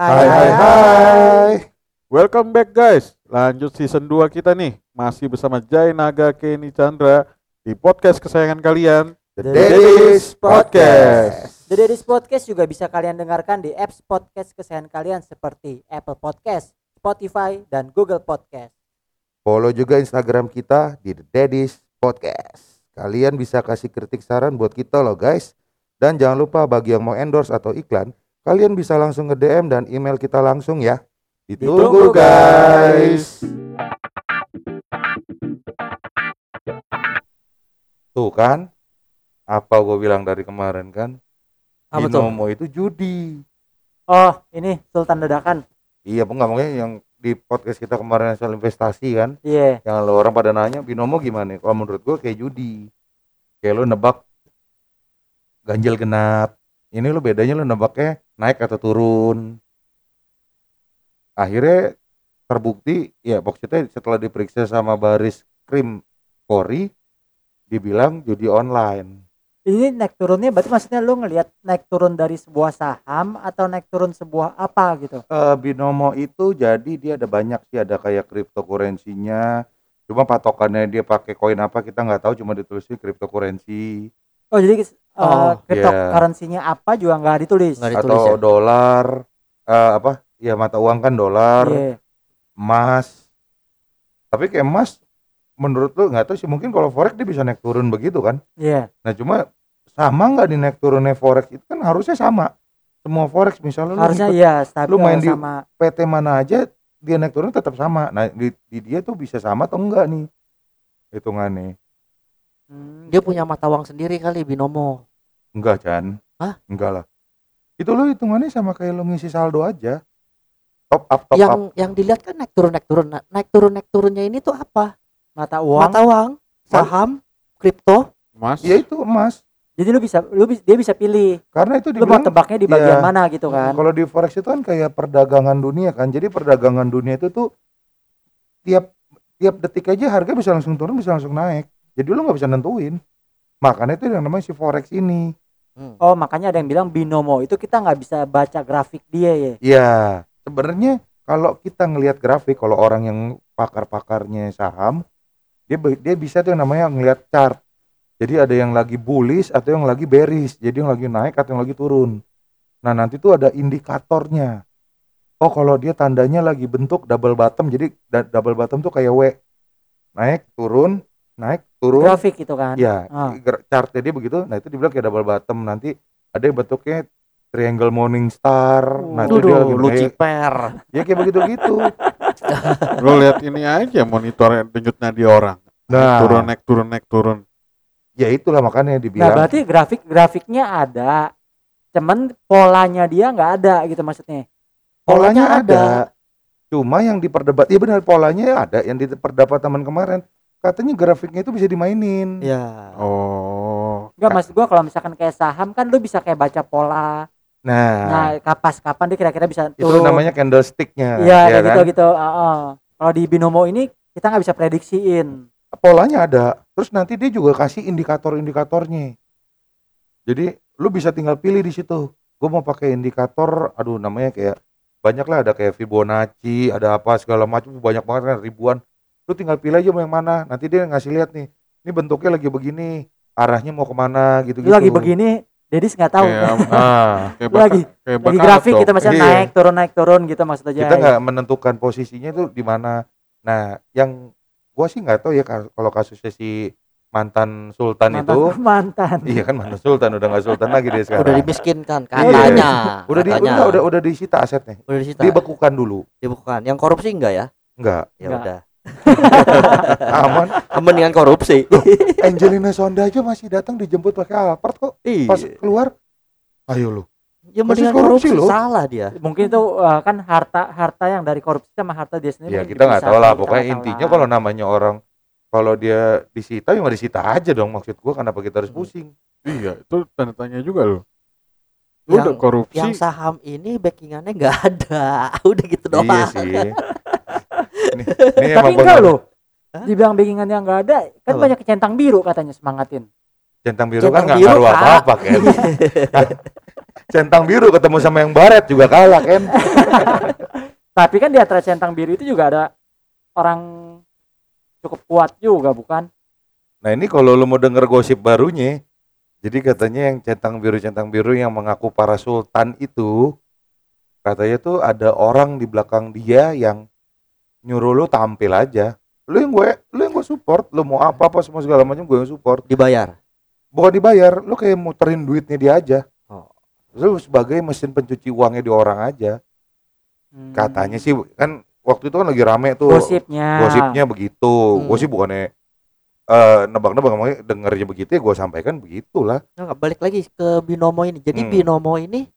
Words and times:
Hai 0.00 0.24
hai 0.32 0.50
hai. 0.56 1.52
Welcome 2.08 2.56
back 2.56 2.72
guys. 2.72 3.20
Lanjut 3.28 3.76
season 3.76 4.08
2 4.08 4.32
kita 4.32 4.56
nih. 4.56 4.80
Masih 4.96 5.28
bersama 5.28 5.60
Jai 5.60 5.92
Naga 5.92 6.32
Kenny 6.32 6.72
Chandra 6.72 7.28
di 7.60 7.76
podcast 7.76 8.16
kesayangan 8.16 8.64
kalian, 8.64 9.12
The 9.36 9.52
Daddy's 9.52 10.32
Podcast. 10.32 11.68
The 11.68 11.76
Daddy's 11.76 12.00
Podcast 12.00 12.48
juga 12.48 12.64
bisa 12.64 12.88
kalian 12.88 13.20
dengarkan 13.20 13.60
di 13.60 13.76
apps 13.76 14.00
podcast 14.00 14.56
kesayangan 14.56 14.88
kalian 14.88 15.20
seperti 15.20 15.84
Apple 15.84 16.16
Podcast, 16.16 16.72
Spotify, 16.96 17.60
dan 17.68 17.92
Google 17.92 18.24
Podcast. 18.24 18.72
Follow 19.44 19.68
juga 19.68 20.00
Instagram 20.00 20.48
kita 20.48 20.96
di 21.04 21.12
The 21.12 21.28
Daddy's 21.28 21.76
Podcast. 22.00 22.88
Kalian 22.96 23.36
bisa 23.36 23.60
kasih 23.60 23.92
kritik 23.92 24.24
saran 24.24 24.56
buat 24.56 24.72
kita 24.72 25.04
loh 25.04 25.12
guys. 25.12 25.52
Dan 26.00 26.16
jangan 26.16 26.40
lupa 26.40 26.64
bagi 26.64 26.96
yang 26.96 27.04
mau 27.04 27.12
endorse 27.12 27.52
atau 27.52 27.76
iklan, 27.76 28.16
kalian 28.44 28.72
bisa 28.72 28.96
langsung 28.96 29.28
nge 29.28 29.36
DM 29.36 29.66
dan 29.68 29.82
email 29.90 30.16
kita 30.16 30.40
langsung 30.40 30.80
ya. 30.80 31.00
Ditunggu 31.50 32.14
guys. 32.14 33.42
Tuh 38.10 38.30
kan, 38.34 38.70
apa 39.46 39.76
gue 39.82 39.96
bilang 39.98 40.22
dari 40.26 40.42
kemarin 40.42 40.90
kan? 40.90 41.10
Apa 41.90 42.06
tuh? 42.06 42.22
Binomo 42.22 42.46
itu 42.50 42.66
judi. 42.70 43.38
Oh, 44.10 44.34
ini 44.50 44.82
Sultan 44.90 45.22
Dadakan. 45.22 45.62
Iya, 46.02 46.26
nggak 46.26 46.48
mungkin 46.50 46.68
yang 46.74 46.92
di 47.20 47.36
podcast 47.36 47.76
kita 47.76 48.00
kemarin 48.00 48.32
soal 48.40 48.56
investasi 48.56 49.12
kan? 49.12 49.30
Iya. 49.44 49.84
yang 49.84 50.00
lo 50.08 50.16
orang 50.16 50.32
pada 50.32 50.56
nanya 50.56 50.80
binomo 50.80 51.20
gimana 51.20 51.60
kalau 51.60 51.84
menurut 51.84 52.00
gue 52.00 52.16
kayak 52.16 52.40
judi 52.40 52.88
kayak 53.60 53.76
lo 53.76 53.84
nebak 53.84 54.24
ganjil 55.68 56.00
genap 56.00 56.56
ini 56.88 57.12
lo 57.12 57.20
bedanya 57.20 57.60
lo 57.60 57.68
nebaknya 57.68 58.16
naik 58.40 58.64
atau 58.64 58.80
turun. 58.80 59.60
Akhirnya 61.36 62.00
terbukti 62.48 63.12
ya 63.20 63.44
maksudnya 63.44 63.84
setelah 63.92 64.16
diperiksa 64.16 64.64
sama 64.64 64.96
baris 64.96 65.44
krim 65.68 66.00
Polri 66.48 66.88
dibilang 67.68 68.24
judi 68.24 68.48
online. 68.48 69.28
Ini 69.60 69.92
naik 69.92 70.16
turunnya 70.16 70.48
berarti 70.48 70.72
maksudnya 70.72 71.04
lu 71.04 71.20
ngelihat 71.20 71.52
naik 71.60 71.84
turun 71.86 72.16
dari 72.16 72.40
sebuah 72.40 72.72
saham 72.72 73.36
atau 73.44 73.68
naik 73.68 73.92
turun 73.92 74.10
sebuah 74.10 74.56
apa 74.56 74.96
gitu. 75.04 75.20
Eh, 75.28 75.56
binomo 75.60 76.16
itu 76.16 76.56
jadi 76.56 76.92
dia 76.96 77.20
ada 77.20 77.28
banyak 77.28 77.60
sih 77.68 77.78
ada 77.78 78.00
kayak 78.00 78.24
cryptocurrency-nya. 78.32 79.68
Cuma 80.08 80.24
patokannya 80.24 80.88
dia 80.88 81.04
pakai 81.04 81.36
koin 81.36 81.60
apa 81.60 81.84
kita 81.84 82.02
nggak 82.02 82.24
tahu 82.24 82.34
cuma 82.40 82.56
ditulisnya 82.56 82.96
cryptocurrency. 82.96 84.10
Oh, 84.50 84.58
jadi 84.58 84.80
uh, 85.16 85.24
iya. 85.24 85.52
cryptocurrency-nya 85.66 86.60
apa 86.62 86.94
juga 86.94 87.14
nggak 87.18 87.38
ditulis. 87.46 87.76
Nggak 87.78 87.92
ditulis 87.98 88.20
atau 88.20 88.34
ya? 88.34 88.38
dolar 88.38 89.04
eh, 89.64 89.90
apa 89.96 90.12
ya 90.40 90.54
mata 90.56 90.76
uang 90.80 90.98
kan 90.98 91.12
dolar 91.14 91.66
Iya. 91.68 91.94
emas 92.56 93.28
tapi 94.26 94.48
kayak 94.48 94.64
emas 94.64 94.98
menurut 95.54 95.92
lu 95.92 96.08
nggak 96.08 96.32
tahu 96.32 96.36
sih 96.40 96.48
mungkin 96.48 96.72
kalau 96.72 96.88
forex 96.88 97.12
dia 97.12 97.28
bisa 97.28 97.44
naik 97.44 97.60
turun 97.60 97.92
begitu 97.92 98.18
kan 98.24 98.40
Iya. 98.56 98.88
nah 99.04 99.12
cuma 99.12 99.52
sama 99.92 100.24
nggak 100.32 100.48
di 100.48 100.56
naik 100.56 100.76
turunnya 100.80 101.12
forex 101.12 101.52
itu 101.52 101.60
kan 101.68 101.84
harusnya 101.84 102.16
sama 102.16 102.56
semua 103.00 103.28
forex 103.28 103.60
misalnya 103.60 103.94
lu 103.96 104.00
Harusnya 104.00 104.28
ikut 104.32 104.38
iya 104.40 104.54
stabil 104.64 104.90
lu 104.92 104.96
main 104.96 105.20
di- 105.20 105.28
sama 105.28 105.64
PT 105.76 105.98
mana 106.08 106.40
aja 106.40 106.64
dia 107.00 107.16
naik 107.16 107.32
turun 107.36 107.52
tetap 107.52 107.76
sama 107.76 108.08
nah 108.08 108.28
di, 108.32 108.48
di 108.68 108.78
dia 108.80 109.04
tuh 109.04 109.12
bisa 109.12 109.36
sama 109.36 109.68
atau 109.68 109.76
enggak 109.76 110.08
nih 110.08 110.24
hitungannya 111.12 111.76
Hmm, 112.70 113.10
Dia 113.10 113.18
punya 113.18 113.42
mata 113.42 113.66
uang 113.66 113.82
sendiri 113.82 114.14
kali 114.16 114.46
binomo. 114.46 115.02
enggak 115.50 115.82
Chan 115.82 116.14
Hah? 116.38 116.54
enggak 116.64 116.90
lah 116.94 117.04
itu 117.74 117.90
lu 117.90 118.06
hitungannya 118.06 118.46
sama 118.46 118.70
kayak 118.70 118.94
lu 118.94 119.02
ngisi 119.02 119.26
saldo 119.26 119.66
aja 119.66 119.98
top 120.86 121.10
up 121.10 121.26
top 121.26 121.34
up 121.34 121.34
yang 121.34 121.54
yang 121.74 121.90
dilihat 121.90 122.22
kan 122.22 122.38
naik 122.38 122.52
turun 122.52 122.70
naik 122.70 122.86
turun. 122.86 123.10
Nah, 123.10 123.22
naik 123.26 123.50
turun 123.50 123.72
naik 123.72 123.88
turunnya 123.90 124.22
ini 124.22 124.38
tuh 124.38 124.54
apa? 124.54 124.94
mata 125.32 125.58
uang. 125.58 125.80
Mata 125.80 126.00
uang, 126.00 126.28
saham, 126.62 127.18
kripto. 127.56 128.14
Mas. 128.30 128.62
ya 128.62 128.72
itu 128.74 128.94
emas 128.96 129.42
Jadi 129.74 129.88
lu 129.90 129.98
bisa 129.98 130.22
lu 130.22 130.44
bis- 130.44 130.60
dia 130.60 130.76
bisa 130.76 130.92
pilih 130.92 131.40
karena 131.50 131.76
itu 131.76 131.88
lu 131.88 131.98
mau 131.98 132.20
dibilang 132.20 132.24
tebaknya 132.24 132.56
di 132.56 132.68
bagian 132.68 132.96
Iya. 132.96 133.02
mana 133.02 133.22
gitu 133.26 133.48
kan. 133.48 133.72
Kalau 133.72 133.90
di 133.90 134.04
forex 134.04 134.30
itu 134.32 134.44
kan 134.44 134.60
kayak 134.60 134.92
perdagangan 134.92 135.56
dunia 135.56 135.90
kan. 135.90 136.08
Jadi 136.08 136.28
perdagangan 136.28 136.86
dunia 136.86 137.16
itu 137.16 137.26
tuh 137.28 137.50
tiap 138.62 138.92
tiap 139.34 139.56
detik 139.58 139.88
aja 139.88 140.06
harga 140.10 140.32
bisa 140.32 140.52
langsung 140.52 140.76
turun 140.76 140.94
bisa 140.94 141.10
langsung 141.10 141.32
naik. 141.32 141.66
Jadi 142.00 142.08
lu 142.16 142.24
nggak 142.24 142.40
bisa 142.40 142.48
nentuin. 142.48 142.96
Makanya 143.60 144.00
itu 144.00 144.08
yang 144.08 144.24
namanya 144.24 144.48
si 144.48 144.56
forex 144.56 144.88
ini. 144.88 145.36
Hmm. 145.76 146.00
Oh, 146.00 146.16
makanya 146.16 146.48
ada 146.48 146.58
yang 146.64 146.68
bilang 146.72 146.88
binomo 146.88 147.44
itu 147.44 147.60
kita 147.60 147.76
nggak 147.76 147.98
bisa 148.00 148.24
baca 148.24 148.64
grafik 148.64 149.04
dia 149.12 149.36
ya. 149.36 149.54
Iya, 149.60 149.90
sebenarnya 150.48 151.04
kalau 151.28 151.60
kita 151.60 151.84
ngelihat 151.84 152.16
grafik 152.16 152.56
kalau 152.56 152.80
orang 152.80 153.04
yang 153.04 153.18
pakar-pakarnya 153.52 154.48
saham 154.56 155.04
dia 155.68 155.76
dia 155.76 156.14
bisa 156.16 156.40
tuh 156.40 156.56
yang 156.56 156.64
namanya 156.64 156.88
ngelihat 156.88 157.28
chart. 157.28 157.60
Jadi 158.18 158.36
ada 158.36 158.52
yang 158.52 158.74
lagi 158.74 158.98
bullish 158.98 159.52
atau 159.54 159.76
yang 159.76 159.84
lagi 159.84 160.04
bearish. 160.08 160.58
Jadi 160.58 160.82
yang 160.82 160.90
lagi 160.90 161.06
naik 161.06 161.38
atau 161.38 161.54
yang 161.54 161.62
lagi 161.62 161.72
turun. 161.78 162.20
Nah, 162.82 162.92
nanti 162.92 163.16
tuh 163.16 163.38
ada 163.38 163.48
indikatornya. 163.52 164.64
Oh, 165.40 165.48
kalau 165.48 165.80
dia 165.80 165.96
tandanya 165.96 166.44
lagi 166.44 166.68
bentuk 166.68 167.08
double 167.08 167.32
bottom. 167.32 167.72
Jadi 167.72 167.96
double 168.10 168.56
bottom 168.58 168.84
tuh 168.84 168.92
kayak 168.92 169.12
W. 169.14 169.22
Naik, 170.12 170.52
turun, 170.52 171.00
naik, 171.38 171.64
turun. 171.80 172.04
Grafik 172.04 172.36
itu 172.36 172.54
kan. 172.54 172.76
Ya, 172.76 173.08
ger- 173.40 173.64
chartnya 173.66 174.00
dia 174.00 174.12
begitu. 174.12 174.44
Nah, 174.44 174.56
itu 174.56 174.68
dibilang 174.68 174.92
kayak 174.92 175.08
double 175.08 175.24
bottom. 175.24 175.64
Nanti 175.64 175.96
ada 176.30 176.44
yang 176.44 176.54
bentuknya 176.54 177.08
triangle 177.48 177.90
morning 177.90 178.28
star. 178.28 178.84
Nah, 179.00 179.24
itu 179.24 179.40
dia 179.42 179.56
lagi 179.58 179.74
lu 179.74 179.88
naik. 179.88 179.98
ciper. 180.12 180.54
Ya 180.92 181.00
kayak 181.02 181.18
begitu-gitu. 181.18 181.74
Lo 183.04 183.16
lihat 183.16 183.40
ini 183.40 183.64
aja 183.64 184.04
monitor 184.04 184.62
denyutnya 184.64 185.10
di 185.10 185.24
orang. 185.24 185.58
Nah, 185.90 186.22
Turun 186.22 186.46
naik 186.46 186.62
turun 186.62 186.86
naik 186.86 187.06
turun. 187.08 187.42
ya 188.14 188.28
itulah 188.28 188.60
makanya 188.60 188.94
Nah, 188.94 189.00
dibilang. 189.00 189.32
berarti 189.32 189.64
grafik 189.64 190.04
grafiknya 190.04 190.68
ada. 190.78 191.32
Cuman 191.90 192.30
polanya 192.44 193.08
dia 193.08 193.32
nggak 193.32 193.50
ada 193.58 193.82
gitu 193.88 194.04
maksudnya. 194.04 194.46
polanya 195.02 195.58
ada. 195.58 195.82
Cuma 196.70 197.02
yang 197.02 197.18
diperdebat, 197.18 197.66
iya 197.66 197.82
benar 197.82 197.98
polanya 197.98 198.62
ada. 198.62 198.78
Yang 198.78 199.10
diperdebat 199.10 199.58
teman 199.58 199.82
kemarin, 199.82 200.22
katanya 200.60 200.92
grafiknya 200.94 201.40
itu 201.40 201.52
bisa 201.52 201.66
dimainin. 201.66 202.44
Ya. 202.44 202.92
Oh. 203.00 204.12
Enggak 204.14 204.30
maksud 204.36 204.52
gua 204.52 204.68
kalau 204.68 204.84
misalkan 204.84 205.16
kayak 205.16 205.34
saham 205.34 205.72
kan 205.72 205.88
lu 205.88 205.96
bisa 205.96 206.20
kayak 206.20 206.36
baca 206.36 206.60
pola. 206.60 207.26
Nah, 207.60 207.96
Nah, 208.08 208.26
kapas 208.40 208.80
kapan 208.80 209.12
dia 209.12 209.18
kira-kira 209.20 209.44
bisa 209.44 209.68
itu 209.72 209.84
turun. 209.84 210.00
namanya 210.00 210.32
candlesticknya. 210.32 211.20
Iya, 211.20 211.28
ya 211.28 211.40
kayak 211.48 211.60
kan? 211.60 211.68
gitu 211.68 211.80
gitu. 211.92 212.08
Heeh. 212.08 212.56
Kalau 212.76 213.12
di 213.12 213.22
binomo 213.28 213.62
ini 213.68 213.88
kita 214.12 214.32
nggak 214.32 214.42
bisa 214.44 214.54
prediksiin. 214.56 215.26
Polanya 215.80 216.24
ada. 216.24 216.46
Terus 216.76 216.88
nanti 216.92 217.16
dia 217.20 217.28
juga 217.28 217.52
kasih 217.56 217.84
indikator-indikatornya. 217.88 219.16
Jadi 220.24 220.52
lu 220.76 220.88
bisa 220.88 221.12
tinggal 221.12 221.36
pilih 221.36 221.60
di 221.60 221.72
situ. 221.72 222.12
Gue 222.40 222.48
mau 222.48 222.64
pakai 222.64 222.96
indikator, 222.96 223.76
aduh 223.76 224.00
namanya 224.00 224.32
kayak 224.32 224.56
banyak 225.00 225.26
lah 225.28 225.38
ada 225.44 225.52
kayak 225.52 225.76
Fibonacci, 225.76 226.72
ada 226.72 226.96
apa 226.96 227.16
segala 227.20 227.44
macam 227.44 227.76
banyak 227.76 228.04
banget 228.04 228.22
kan 228.24 228.38
ribuan. 228.40 228.76
Lu 229.30 229.38
tinggal 229.38 229.62
pilih 229.62 229.78
aja 229.78 229.88
mau 229.88 230.02
yang 230.02 230.10
mana. 230.10 230.42
Nanti 230.44 230.66
dia 230.66 230.82
ngasih 230.82 231.14
lihat 231.14 231.30
nih. 231.30 231.46
Ini 231.80 231.90
bentuknya 231.94 232.34
lagi 232.34 232.50
begini, 232.50 233.06
arahnya 233.32 233.70
mau 233.70 233.86
ke 233.86 233.94
mana 233.94 234.42
gitu-gitu. 234.42 234.66
Lu 234.66 234.74
lagi 234.74 234.90
begini, 234.90 235.46
Dedis 235.70 235.94
nggak 235.94 236.10
tahu. 236.10 236.26
Kayak, 236.26 236.66
Ah, 236.74 237.30
kayak 237.38 237.46
Lu 237.46 237.56
lagi 237.56 237.80
kayak 238.02 238.18
lagi 238.20 238.38
grafik 238.42 238.72
dong. 238.74 238.80
kita 238.82 238.90
masih 238.90 239.08
Iya. 239.08 239.22
naik 239.22 239.48
turun 239.54 239.70
naik 239.72 239.92
turun 239.94 240.20
gitu 240.26 240.42
maksud 240.42 240.66
aja. 240.66 240.80
kita 240.82 240.94
nggak 240.98 241.18
menentukan 241.22 241.74
posisinya 241.78 242.28
itu 242.28 242.50
di 242.50 242.62
mana. 242.66 243.06
Nah, 243.40 243.78
yang 243.94 244.34
gua 244.72 244.90
sih 244.90 244.98
nggak 244.98 245.22
tahu 245.22 245.30
ya 245.30 245.46
ka- 245.46 245.70
kalau 245.70 245.90
kasusnya 245.94 246.28
si 246.28 246.74
mantan 247.08 247.70
sultan 247.72 248.10
mantan, 248.12 248.26
itu 248.26 248.40
mantan. 248.66 249.18
Iya 249.22 249.42
kan 249.46 249.54
mantan 249.54 249.78
sultan 249.78 250.10
udah 250.12 250.26
nggak 250.26 250.44
sultan 250.44 250.68
lagi 250.68 250.88
dia 250.90 251.04
sekarang. 251.06 251.22
Udah 251.22 251.34
dimiskinkan 251.38 252.00
Iya. 252.02 252.10
katanya. 252.10 252.70
udah 253.06 253.22
di, 253.22 253.30
katanya. 253.30 253.52
udah, 253.54 253.66
udah 253.70 253.82
udah 253.86 254.00
disita 254.02 254.36
asetnya. 254.42 254.74
udah 254.82 254.98
disita. 254.98 255.22
Dibekukan 255.22 255.70
dulu. 255.70 256.02
Dibekukan. 256.18 256.66
Yang 256.66 256.76
korupsi 256.76 257.14
enggak 257.14 257.32
ya? 257.32 257.46
Enggak. 257.78 258.10
Ya 258.18 258.26
udah. 258.28 258.58
Aman. 260.20 260.46
Mendingan 260.80 261.12
korupsi. 261.12 261.68
Angelina 262.20 262.70
Sonda 262.70 263.06
aja 263.06 263.20
masih 263.20 263.48
datang 263.48 263.76
dijemput 263.76 264.12
pakai 264.12 264.34
Alphard 264.50 264.76
kok. 264.76 264.92
Pas 265.26 265.40
Iya. 265.40 265.56
keluar, 265.56 265.86
ayo 266.68 266.88
lu. 266.90 267.02
Ya 267.50 267.64
mendingan 267.64 267.90
korupsi 267.90 268.28
korupsi, 268.28 268.36
loh. 268.36 268.46
salah 268.46 268.84
dia. 268.86 269.10
Mungkin 269.16 269.48
itu 269.48 269.58
uh, 269.58 270.00
kan 270.00 270.20
harta 270.22 270.70
harta 270.70 271.04
yang 271.08 271.24
dari 271.24 271.40
korupsi 271.40 271.72
sama 271.72 271.92
harta 271.92 272.20
dia 272.20 272.30
sendiri. 272.30 272.54
Ya 272.54 272.62
kita 272.62 272.84
nggak 272.84 273.02
tahu 273.02 273.16
lah. 273.16 273.32
Pokoknya 273.34 273.64
intinya 273.74 274.06
kalau 274.06 274.26
namanya 274.28 274.64
orang 274.64 274.96
kalau 275.50 275.74
dia 275.74 276.22
disita 276.30 276.70
ya 276.72 276.82
disita 276.86 277.26
aja 277.26 277.50
dong 277.50 277.74
maksud 277.74 277.98
gua 277.98 278.14
kenapa 278.14 278.38
kita 278.38 278.62
harus 278.62 278.70
Hmm. 278.70 278.78
pusing 278.78 279.08
Iya, 279.40 279.80
itu 279.80 279.96
tanda 280.12 280.36
tanya 280.36 280.60
juga 280.60 280.84
loh. 280.84 281.02
Lu 282.06 282.20
Yang- 282.20 282.26
udah 282.28 282.36
korupsi. 282.36 282.76
Yang 282.76 282.92
saham 283.00 283.40
ini 283.40 283.80
backingannya 283.80 284.30
nggak 284.36 284.56
ada. 284.60 285.04
Udah 285.50 285.64
gitu 285.64 285.86
doang. 285.88 286.06
iya 286.06 286.24
sih 286.28 286.70
ini, 287.94 288.04
ini 288.40 288.54
Tapi 288.54 288.72
enggak 288.74 288.98
loh. 289.02 289.18
Hah? 289.70 289.84
Dibilang 289.86 290.14
backingan 290.18 290.48
yang 290.50 290.62
enggak 290.66 290.80
ada, 290.88 290.98
kan 291.22 291.34
Apa? 291.34 291.42
banyak 291.46 291.58
centang 291.62 291.94
biru 291.94 292.20
katanya 292.22 292.52
semangatin. 292.54 293.04
centang 293.60 293.92
biru 293.92 294.08
kan 294.08 294.08
Centang 294.08 294.24
nggak 294.24 294.38
biru, 294.40 294.48
ngaruh 294.48 294.66
apa 294.72 294.88
apa 295.04 295.14
kan 295.20 295.40
centang 297.12 297.44
biru 297.44 297.68
ketemu 297.68 297.96
sama 298.00 298.24
yang 298.24 298.32
baret 298.32 298.64
juga 298.64 298.88
kalah 298.88 299.20
kan 299.20 299.42
Tapi 300.96 301.16
kan 301.20 301.28
di 301.28 301.36
antara 301.36 301.60
centang 301.60 301.92
biru 301.92 302.16
itu 302.16 302.24
juga 302.24 302.48
ada 302.48 302.62
orang 303.36 303.60
cukup 304.80 305.00
kuat 305.04 305.30
juga 305.38 305.76
bukan? 305.76 306.08
nah 306.80 306.90
ini 306.96 307.04
kalau 307.04 307.36
lu 307.36 307.44
mau 307.44 307.60
denger 307.60 307.84
gosip 307.84 308.16
barunya 308.16 308.80
jadi 309.44 309.60
katanya 309.60 310.08
yang 310.08 310.16
centang 310.24 310.56
biru 310.56 310.80
centang 310.80 311.12
biru 311.12 311.36
yang 311.36 311.52
mengaku 311.52 311.92
para 311.92 312.16
sultan 312.16 312.72
itu 312.80 313.36
katanya 314.24 314.56
tuh 314.56 314.80
ada 314.80 315.12
orang 315.12 315.60
di 315.60 315.68
belakang 315.68 316.16
dia 316.16 316.56
yang 316.56 316.88
nyuruh 317.60 317.92
lu 317.94 318.04
tampil 318.06 318.50
aja 318.50 318.96
lu 319.24 319.36
yang 319.38 319.50
gue 319.50 319.68
lu 319.90 320.00
yang 320.00 320.12
gue 320.12 320.24
support 320.24 320.66
lu 320.70 320.82
mau 320.82 320.98
apa 320.98 321.26
apa 321.26 321.38
semua 321.40 321.60
segala 321.60 321.82
macam 321.82 322.02
gue 322.02 322.16
yang 322.16 322.28
support 322.28 322.64
Dibayar. 322.64 323.14
bukan 323.68 323.92
dibayar 323.92 324.32
lu 324.38 324.54
kayak 324.54 324.74
muterin 324.74 325.22
duitnya 325.22 325.56
dia 325.56 325.72
aja 325.74 325.98
Oh. 326.26 326.48
lu 326.92 327.14
sebagai 327.16 327.60
mesin 327.60 327.90
pencuci 327.90 328.28
uangnya 328.28 328.60
di 328.60 328.70
orang 328.70 328.98
aja 329.04 329.38
Hmm. 330.30 330.54
katanya 330.54 330.94
sih 330.94 331.10
kan 331.34 331.58
waktu 331.82 332.06
itu 332.06 332.14
kan 332.14 332.26
lagi 332.26 332.38
rame 332.40 332.74
tuh 332.74 332.90
gosipnya. 332.92 333.60
gosipnya 333.60 334.02
begitu 334.04 334.46
Hmm. 334.78 334.86
gue 334.86 334.96
sih 334.96 335.06
bukannya 335.06 335.50
eh 336.24 336.60
nebak-nebak 336.64 337.10
ngomongnya 337.10 337.36
dengernya 337.42 337.82
begitu 337.84 338.10
ya 338.14 338.20
gue 338.20 338.34
sampaikan 338.34 338.78
begitulah 338.78 339.42
Nah, 339.52 339.74
balik 339.74 339.98
lagi 339.98 340.22
ke 340.24 340.62
binomo 340.62 341.02
ini. 341.02 341.18
Jadi 341.18 341.42
Hmm. 341.42 341.50
binomo 341.50 341.98
ini 341.98 342.30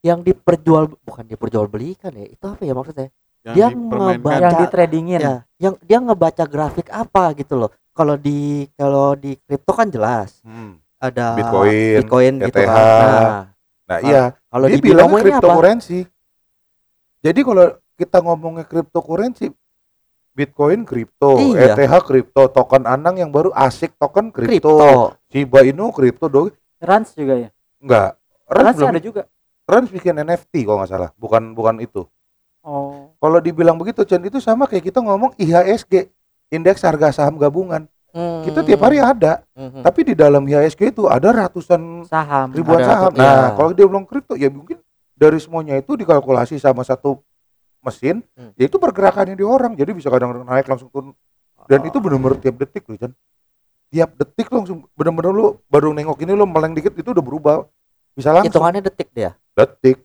yang 0.00 0.20
diperjual 0.20 0.98
bukan 0.98 1.24
diperjualbelikan 1.24 2.10
ya. 2.12 2.26
Itu 2.26 2.48
apa 2.48 2.64
ya 2.64 2.72
maksudnya? 2.72 3.12
Yang 3.42 3.54
Dia 3.58 3.66
ngebaca- 3.74 4.38
yang 4.38 4.54
di 4.54 4.66
tradingin. 4.70 5.18
Ya, 5.20 5.34
yang 5.58 5.74
dia 5.82 5.98
ngebaca 5.98 6.44
grafik 6.46 6.86
apa 6.94 7.34
gitu 7.34 7.58
loh. 7.58 7.70
Kalau 7.92 8.14
di 8.16 8.70
kalau 8.74 9.18
di 9.18 9.34
kripto 9.36 9.72
kan 9.74 9.90
jelas 9.90 10.40
ada 10.96 11.34
Bitcoin, 11.34 11.98
Bitcoin 12.00 12.32
gitu 12.40 12.58
ETH. 12.58 12.70
kan. 12.70 12.78
Nah, 12.78 13.40
nah 13.84 13.98
iya 14.00 14.22
kalau 14.48 14.66
dia 14.70 14.78
apa? 14.78 15.18
cryptocurrency 15.20 16.00
jadi 17.22 17.40
kalau 17.42 17.66
kita 17.94 18.18
ngomongnya 18.18 18.64
cryptocurrency 18.66 19.54
Bitcoin 20.32 20.88
kripto, 20.88 21.36
Iya. 21.36 21.76
ETH 21.76 22.08
kripto, 22.08 22.48
token 22.48 22.88
Anang 22.88 23.20
yang 23.20 23.28
baru 23.28 23.52
asik 23.52 23.92
token 24.00 24.32
kripto, 24.32 24.72
Kripto. 24.72 25.12
Shiba 25.28 25.60
Inu 25.60 25.92
kripto 25.92 26.24
dong, 26.24 26.48
Rans 26.80 27.12
juga 27.12 27.36
ya. 27.36 27.48
enggak. 27.76 28.16
Rans 28.48 28.64
Rans 28.64 28.76
belum, 28.80 28.88
ada 28.88 29.00
juga. 29.04 29.22
Rans 29.68 29.88
bikin 29.92 30.16
NFT 30.16 30.64
kalau 30.64 30.80
nggak 30.80 30.88
salah, 30.90 31.10
bukan 31.20 31.52
bukan 31.52 31.84
itu. 31.84 32.08
Oh. 33.22 33.30
Kalau 33.30 33.38
dibilang 33.38 33.78
begitu, 33.78 34.02
Chen 34.02 34.18
itu 34.20 34.42
sama 34.42 34.66
kayak 34.66 34.90
kita 34.90 34.98
ngomong 34.98 35.38
IHSG, 35.38 36.10
indeks 36.50 36.82
harga 36.82 37.14
saham 37.14 37.38
gabungan. 37.38 37.86
Kita 38.12 38.60
tiap 38.60 38.82
hari 38.82 39.00
ada, 39.00 39.40
Hmm. 39.56 39.80
tapi 39.80 40.04
di 40.04 40.12
dalam 40.12 40.42
IHSG 40.42 40.92
itu 40.92 41.08
ada 41.08 41.32
ratusan 41.32 42.04
Saham. 42.04 42.52
ribuan 42.52 42.82
Ada 42.82 42.88
saham. 42.92 43.08
tuh, 43.08 43.22
Nah, 43.22 43.32
iya. 43.32 43.48
kalau 43.56 43.70
dia 43.72 43.86
bilang 43.88 44.04
kripto 44.04 44.34
ya 44.36 44.52
mungkin 44.52 44.76
dari 45.14 45.40
semuanya 45.40 45.80
itu 45.80 45.96
dikalkulasi 45.96 46.60
sama 46.60 46.84
satu 46.84 47.22
mesin, 47.80 48.20
Hmm. 48.36 48.52
ya 48.52 48.68
itu 48.68 48.76
pergerakannya 48.76 49.32
di 49.32 49.40
orang. 49.40 49.72
Jadi 49.78 49.96
bisa 49.96 50.12
kadang 50.12 50.44
naik 50.44 50.68
langsung 50.68 50.92
turun. 50.92 51.16
Dan 51.64 51.88
itu 51.88 52.02
benar-benar 52.02 52.36
tiap 52.36 52.58
detik 52.58 52.84
loh, 52.84 53.00
Chan. 53.00 53.12
Tiap 53.88 54.10
detik 54.12 54.48
langsung 54.50 54.84
benar-benar 54.92 55.32
lu 55.32 55.56
baru 55.70 55.94
nengok 55.94 56.20
ini 56.20 56.32
lu 56.34 56.44
meleng 56.44 56.74
dikit 56.74 56.92
itu 56.92 57.16
udah 57.16 57.24
berubah. 57.24 57.56
Bisa 58.12 58.28
langsung 58.28 58.52
hitungannya 58.60 58.82
detik 58.84 59.08
dia. 59.14 59.32
detik, 59.56 60.04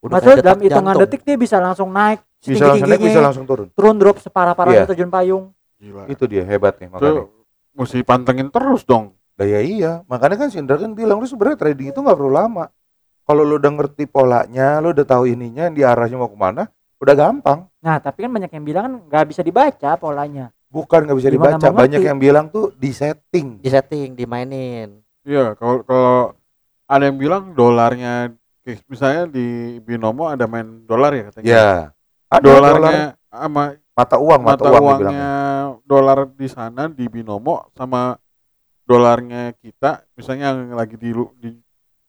Udah 0.00 0.16
Maksudnya 0.16 0.40
dalam 0.40 0.60
hitungan 0.60 0.84
jantung. 0.90 1.02
detik 1.04 1.22
dia 1.22 1.36
bisa 1.36 1.56
langsung 1.60 1.92
naik 1.92 2.20
bisa 2.40 2.64
langsung 2.64 2.88
naik, 2.88 3.00
bisa 3.04 3.20
langsung 3.20 3.44
turun. 3.44 3.68
turun 3.70 3.96
drop 3.96 4.16
separah-parahnya 4.16 4.82
Iya. 4.82 4.88
terjun 4.88 5.12
payung. 5.12 5.44
Gila. 5.76 6.08
Itu 6.08 6.24
dia 6.24 6.40
hebatnya 6.42 6.88
makanya. 6.88 7.28
Itu 7.28 7.44
mesti 7.70 8.00
pantengin 8.00 8.48
terus 8.48 8.82
dong. 8.82 9.12
Nah, 9.36 9.44
ya 9.44 9.60
iya, 9.60 9.92
makanya 10.04 10.36
kan 10.36 10.48
si 10.48 10.56
Indra 10.56 10.76
kan 10.76 10.92
bilang 10.92 11.16
lu 11.16 11.24
sebenarnya 11.24 11.56
trading 11.58 11.92
itu 11.92 12.00
nggak 12.00 12.16
perlu 12.16 12.28
lama. 12.28 12.68
Kalau 13.24 13.40
lu 13.40 13.56
udah 13.56 13.70
ngerti 13.70 14.04
polanya, 14.04 14.80
lu 14.80 14.90
udah 14.90 15.04
tahu 15.04 15.24
ininya, 15.24 15.68
di 15.68 15.80
arahnya 15.80 16.16
mau 16.16 16.28
ke 16.28 16.34
mana, 16.34 16.68
udah 16.96 17.14
gampang. 17.14 17.68
Nah, 17.78 17.96
tapi 17.96 18.24
kan 18.24 18.32
banyak 18.32 18.50
yang 18.50 18.64
bilang 18.64 18.82
kan 18.84 18.94
nggak 19.06 19.24
bisa 19.28 19.40
dibaca 19.40 19.90
polanya. 19.96 20.48
Bukan 20.66 21.00
nggak 21.04 21.18
bisa 21.18 21.28
Gimana 21.28 21.56
dibaca, 21.56 21.68
banyak 21.72 22.00
yang 22.00 22.16
bilang 22.16 22.48
tuh 22.48 22.72
di 22.74 22.90
setting. 22.90 23.60
di 23.60 23.68
setting, 23.68 24.12
dimainin. 24.12 25.00
Iya, 25.22 25.52
kalau 25.54 25.84
kalau 25.84 26.32
ada 26.84 27.04
yang 27.04 27.16
bilang 27.16 27.52
dolarnya 27.52 28.32
kayak 28.60 28.84
misalnya 28.86 29.22
di 29.28 29.46
binomo 29.80 30.28
ada 30.28 30.44
main 30.44 30.84
dolar 30.84 31.10
ya 31.12 31.22
katanya. 31.32 31.46
Ya, 31.46 31.68
ada 32.28 32.44
dolar, 32.44 32.72
Dolarnya 32.76 33.06
sama 33.30 33.62
mata 33.94 34.16
uang, 34.16 34.40
mata, 34.40 34.64
mata 34.64 34.68
uang 34.70 34.84
uangnya 34.84 35.30
dolar 35.84 36.18
di 36.30 36.48
sana 36.48 36.88
di 36.88 37.04
binomo 37.06 37.68
sama 37.74 38.16
dolarnya 38.84 39.54
kita 39.54 40.02
misalnya 40.18 40.50
yang 40.50 40.74
lagi 40.74 40.96
di 40.98 41.10
di, 41.38 41.48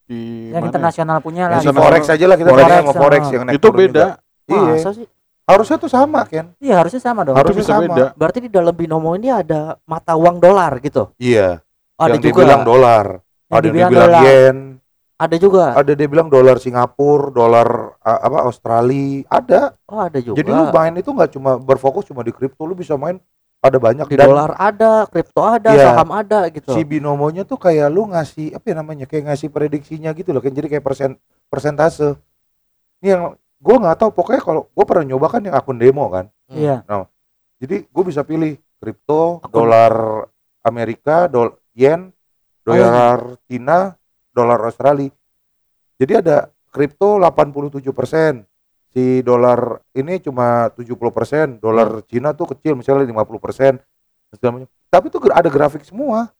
di 0.08 0.20
Yang 0.50 0.56
mana 0.56 0.66
ya? 0.66 0.70
internasional 0.72 1.18
punya 1.22 1.44
lah. 1.46 1.60
Yang 1.60 1.70
Internasional. 1.70 1.84
forex 1.86 2.04
aja 2.10 2.26
lah 2.26 2.38
kita 2.40 2.50
Forex, 2.50 2.66
forex, 2.66 2.82
sama 2.82 2.92
forex 2.98 3.22
sama. 3.22 3.34
yang 3.36 3.44
naik 3.46 3.56
itu 3.60 3.68
beda 3.70 4.06
juga. 4.06 4.30
Iya, 4.52 4.74
Masa 4.76 4.90
sih? 4.92 5.08
harusnya 5.42 5.78
tuh 5.80 5.92
sama 5.92 6.22
kan? 6.28 6.46
Iya, 6.60 6.76
harusnya 6.80 7.02
sama 7.04 7.22
dong. 7.24 7.36
Harusnya 7.36 7.66
sama. 7.66 7.82
beda 7.88 8.06
Berarti 8.16 8.40
di 8.44 8.50
dalam 8.50 8.74
binomo 8.76 9.10
ini 9.16 9.30
ada 9.32 9.76
mata 9.84 10.16
uang 10.16 10.40
dolar 10.40 10.80
gitu. 10.80 11.12
Iya, 11.20 11.60
ada 11.96 12.16
yang 12.16 12.24
juga. 12.24 12.28
dibilang 12.34 12.62
dolar, 12.64 13.06
ada 13.52 13.66
yang 13.68 13.76
dibilang 13.76 14.12
yen, 14.24 14.58
Ada 15.22 15.36
juga. 15.38 15.78
ada 15.78 15.94
dia 15.94 16.08
bilang 16.10 16.26
dolar 16.28 16.58
Singapura, 16.58 17.30
dolar 17.30 17.68
uh, 17.96 18.20
apa 18.26 18.38
Australia, 18.42 19.22
ada. 19.30 19.78
Oh, 19.86 20.02
ada 20.02 20.18
juga. 20.18 20.42
Jadi 20.42 20.50
lu 20.50 20.66
main 20.68 20.94
itu 20.98 21.10
nggak 21.10 21.32
cuma 21.32 21.62
berfokus 21.62 22.10
cuma 22.10 22.26
di 22.26 22.34
kripto, 22.34 22.66
lu 22.66 22.74
bisa 22.74 22.98
main 22.98 23.22
ada 23.62 23.78
banyak 23.78 24.10
di 24.10 24.18
dan 24.18 24.26
dolar 24.26 24.58
ada, 24.58 25.06
kripto 25.06 25.46
ada, 25.46 25.70
Iya. 25.70 25.94
saham 25.94 26.10
ada 26.10 26.50
gitu. 26.50 26.74
si 26.74 26.82
binomonya 26.82 27.46
tuh 27.46 27.62
kayak 27.62 27.94
lu 27.94 28.10
ngasih 28.10 28.58
apa 28.58 28.66
ya 28.66 28.76
namanya 28.76 29.06
kayak 29.06 29.30
ngasih 29.30 29.54
prediksinya 29.54 30.10
gitu 30.12 30.34
loh 30.34 30.42
kan 30.42 30.50
jadi 30.50 30.66
kayak 30.66 30.82
persen 30.82 31.14
persentase 31.46 32.18
ini 32.98 33.14
yang 33.14 33.38
gue 33.62 33.76
nggak 33.78 34.02
tahu 34.02 34.10
pokoknya 34.10 34.42
kalau 34.42 34.66
gue 34.66 34.82
pernah 34.82 35.06
nyoba 35.06 35.30
kan 35.30 35.46
yang 35.46 35.54
akun 35.54 35.78
demo 35.78 36.10
kan 36.10 36.26
Hmm. 36.50 36.58
Iya. 36.58 36.76
jadi 37.62 37.86
gue 37.86 38.04
bisa 38.04 38.26
pilih 38.26 38.58
kripto 38.76 39.46
dolar 39.48 40.26
Amerika 40.66 41.30
dol 41.30 41.54
yen 41.72 42.10
dolar 42.66 43.38
Cina 43.46 43.94
dolar 44.32 44.60
Australia. 44.66 45.12
Jadi 46.02 46.14
ada 46.18 46.50
kripto 46.72 47.20
87% 47.20 48.48
si 48.92 49.24
dolar 49.24 49.80
ini 49.96 50.20
cuma 50.20 50.68
70% 50.74 51.62
dolar 51.64 52.04
Cina 52.08 52.36
tuh 52.36 52.52
kecil 52.56 52.76
misalnya 52.76 53.08
50% 53.08 53.80
segala 54.36 54.52
macam. 54.60 54.70
tapi 54.92 55.06
itu 55.08 55.18
ada 55.32 55.50
grafik 55.52 55.84
semua. 55.88 56.32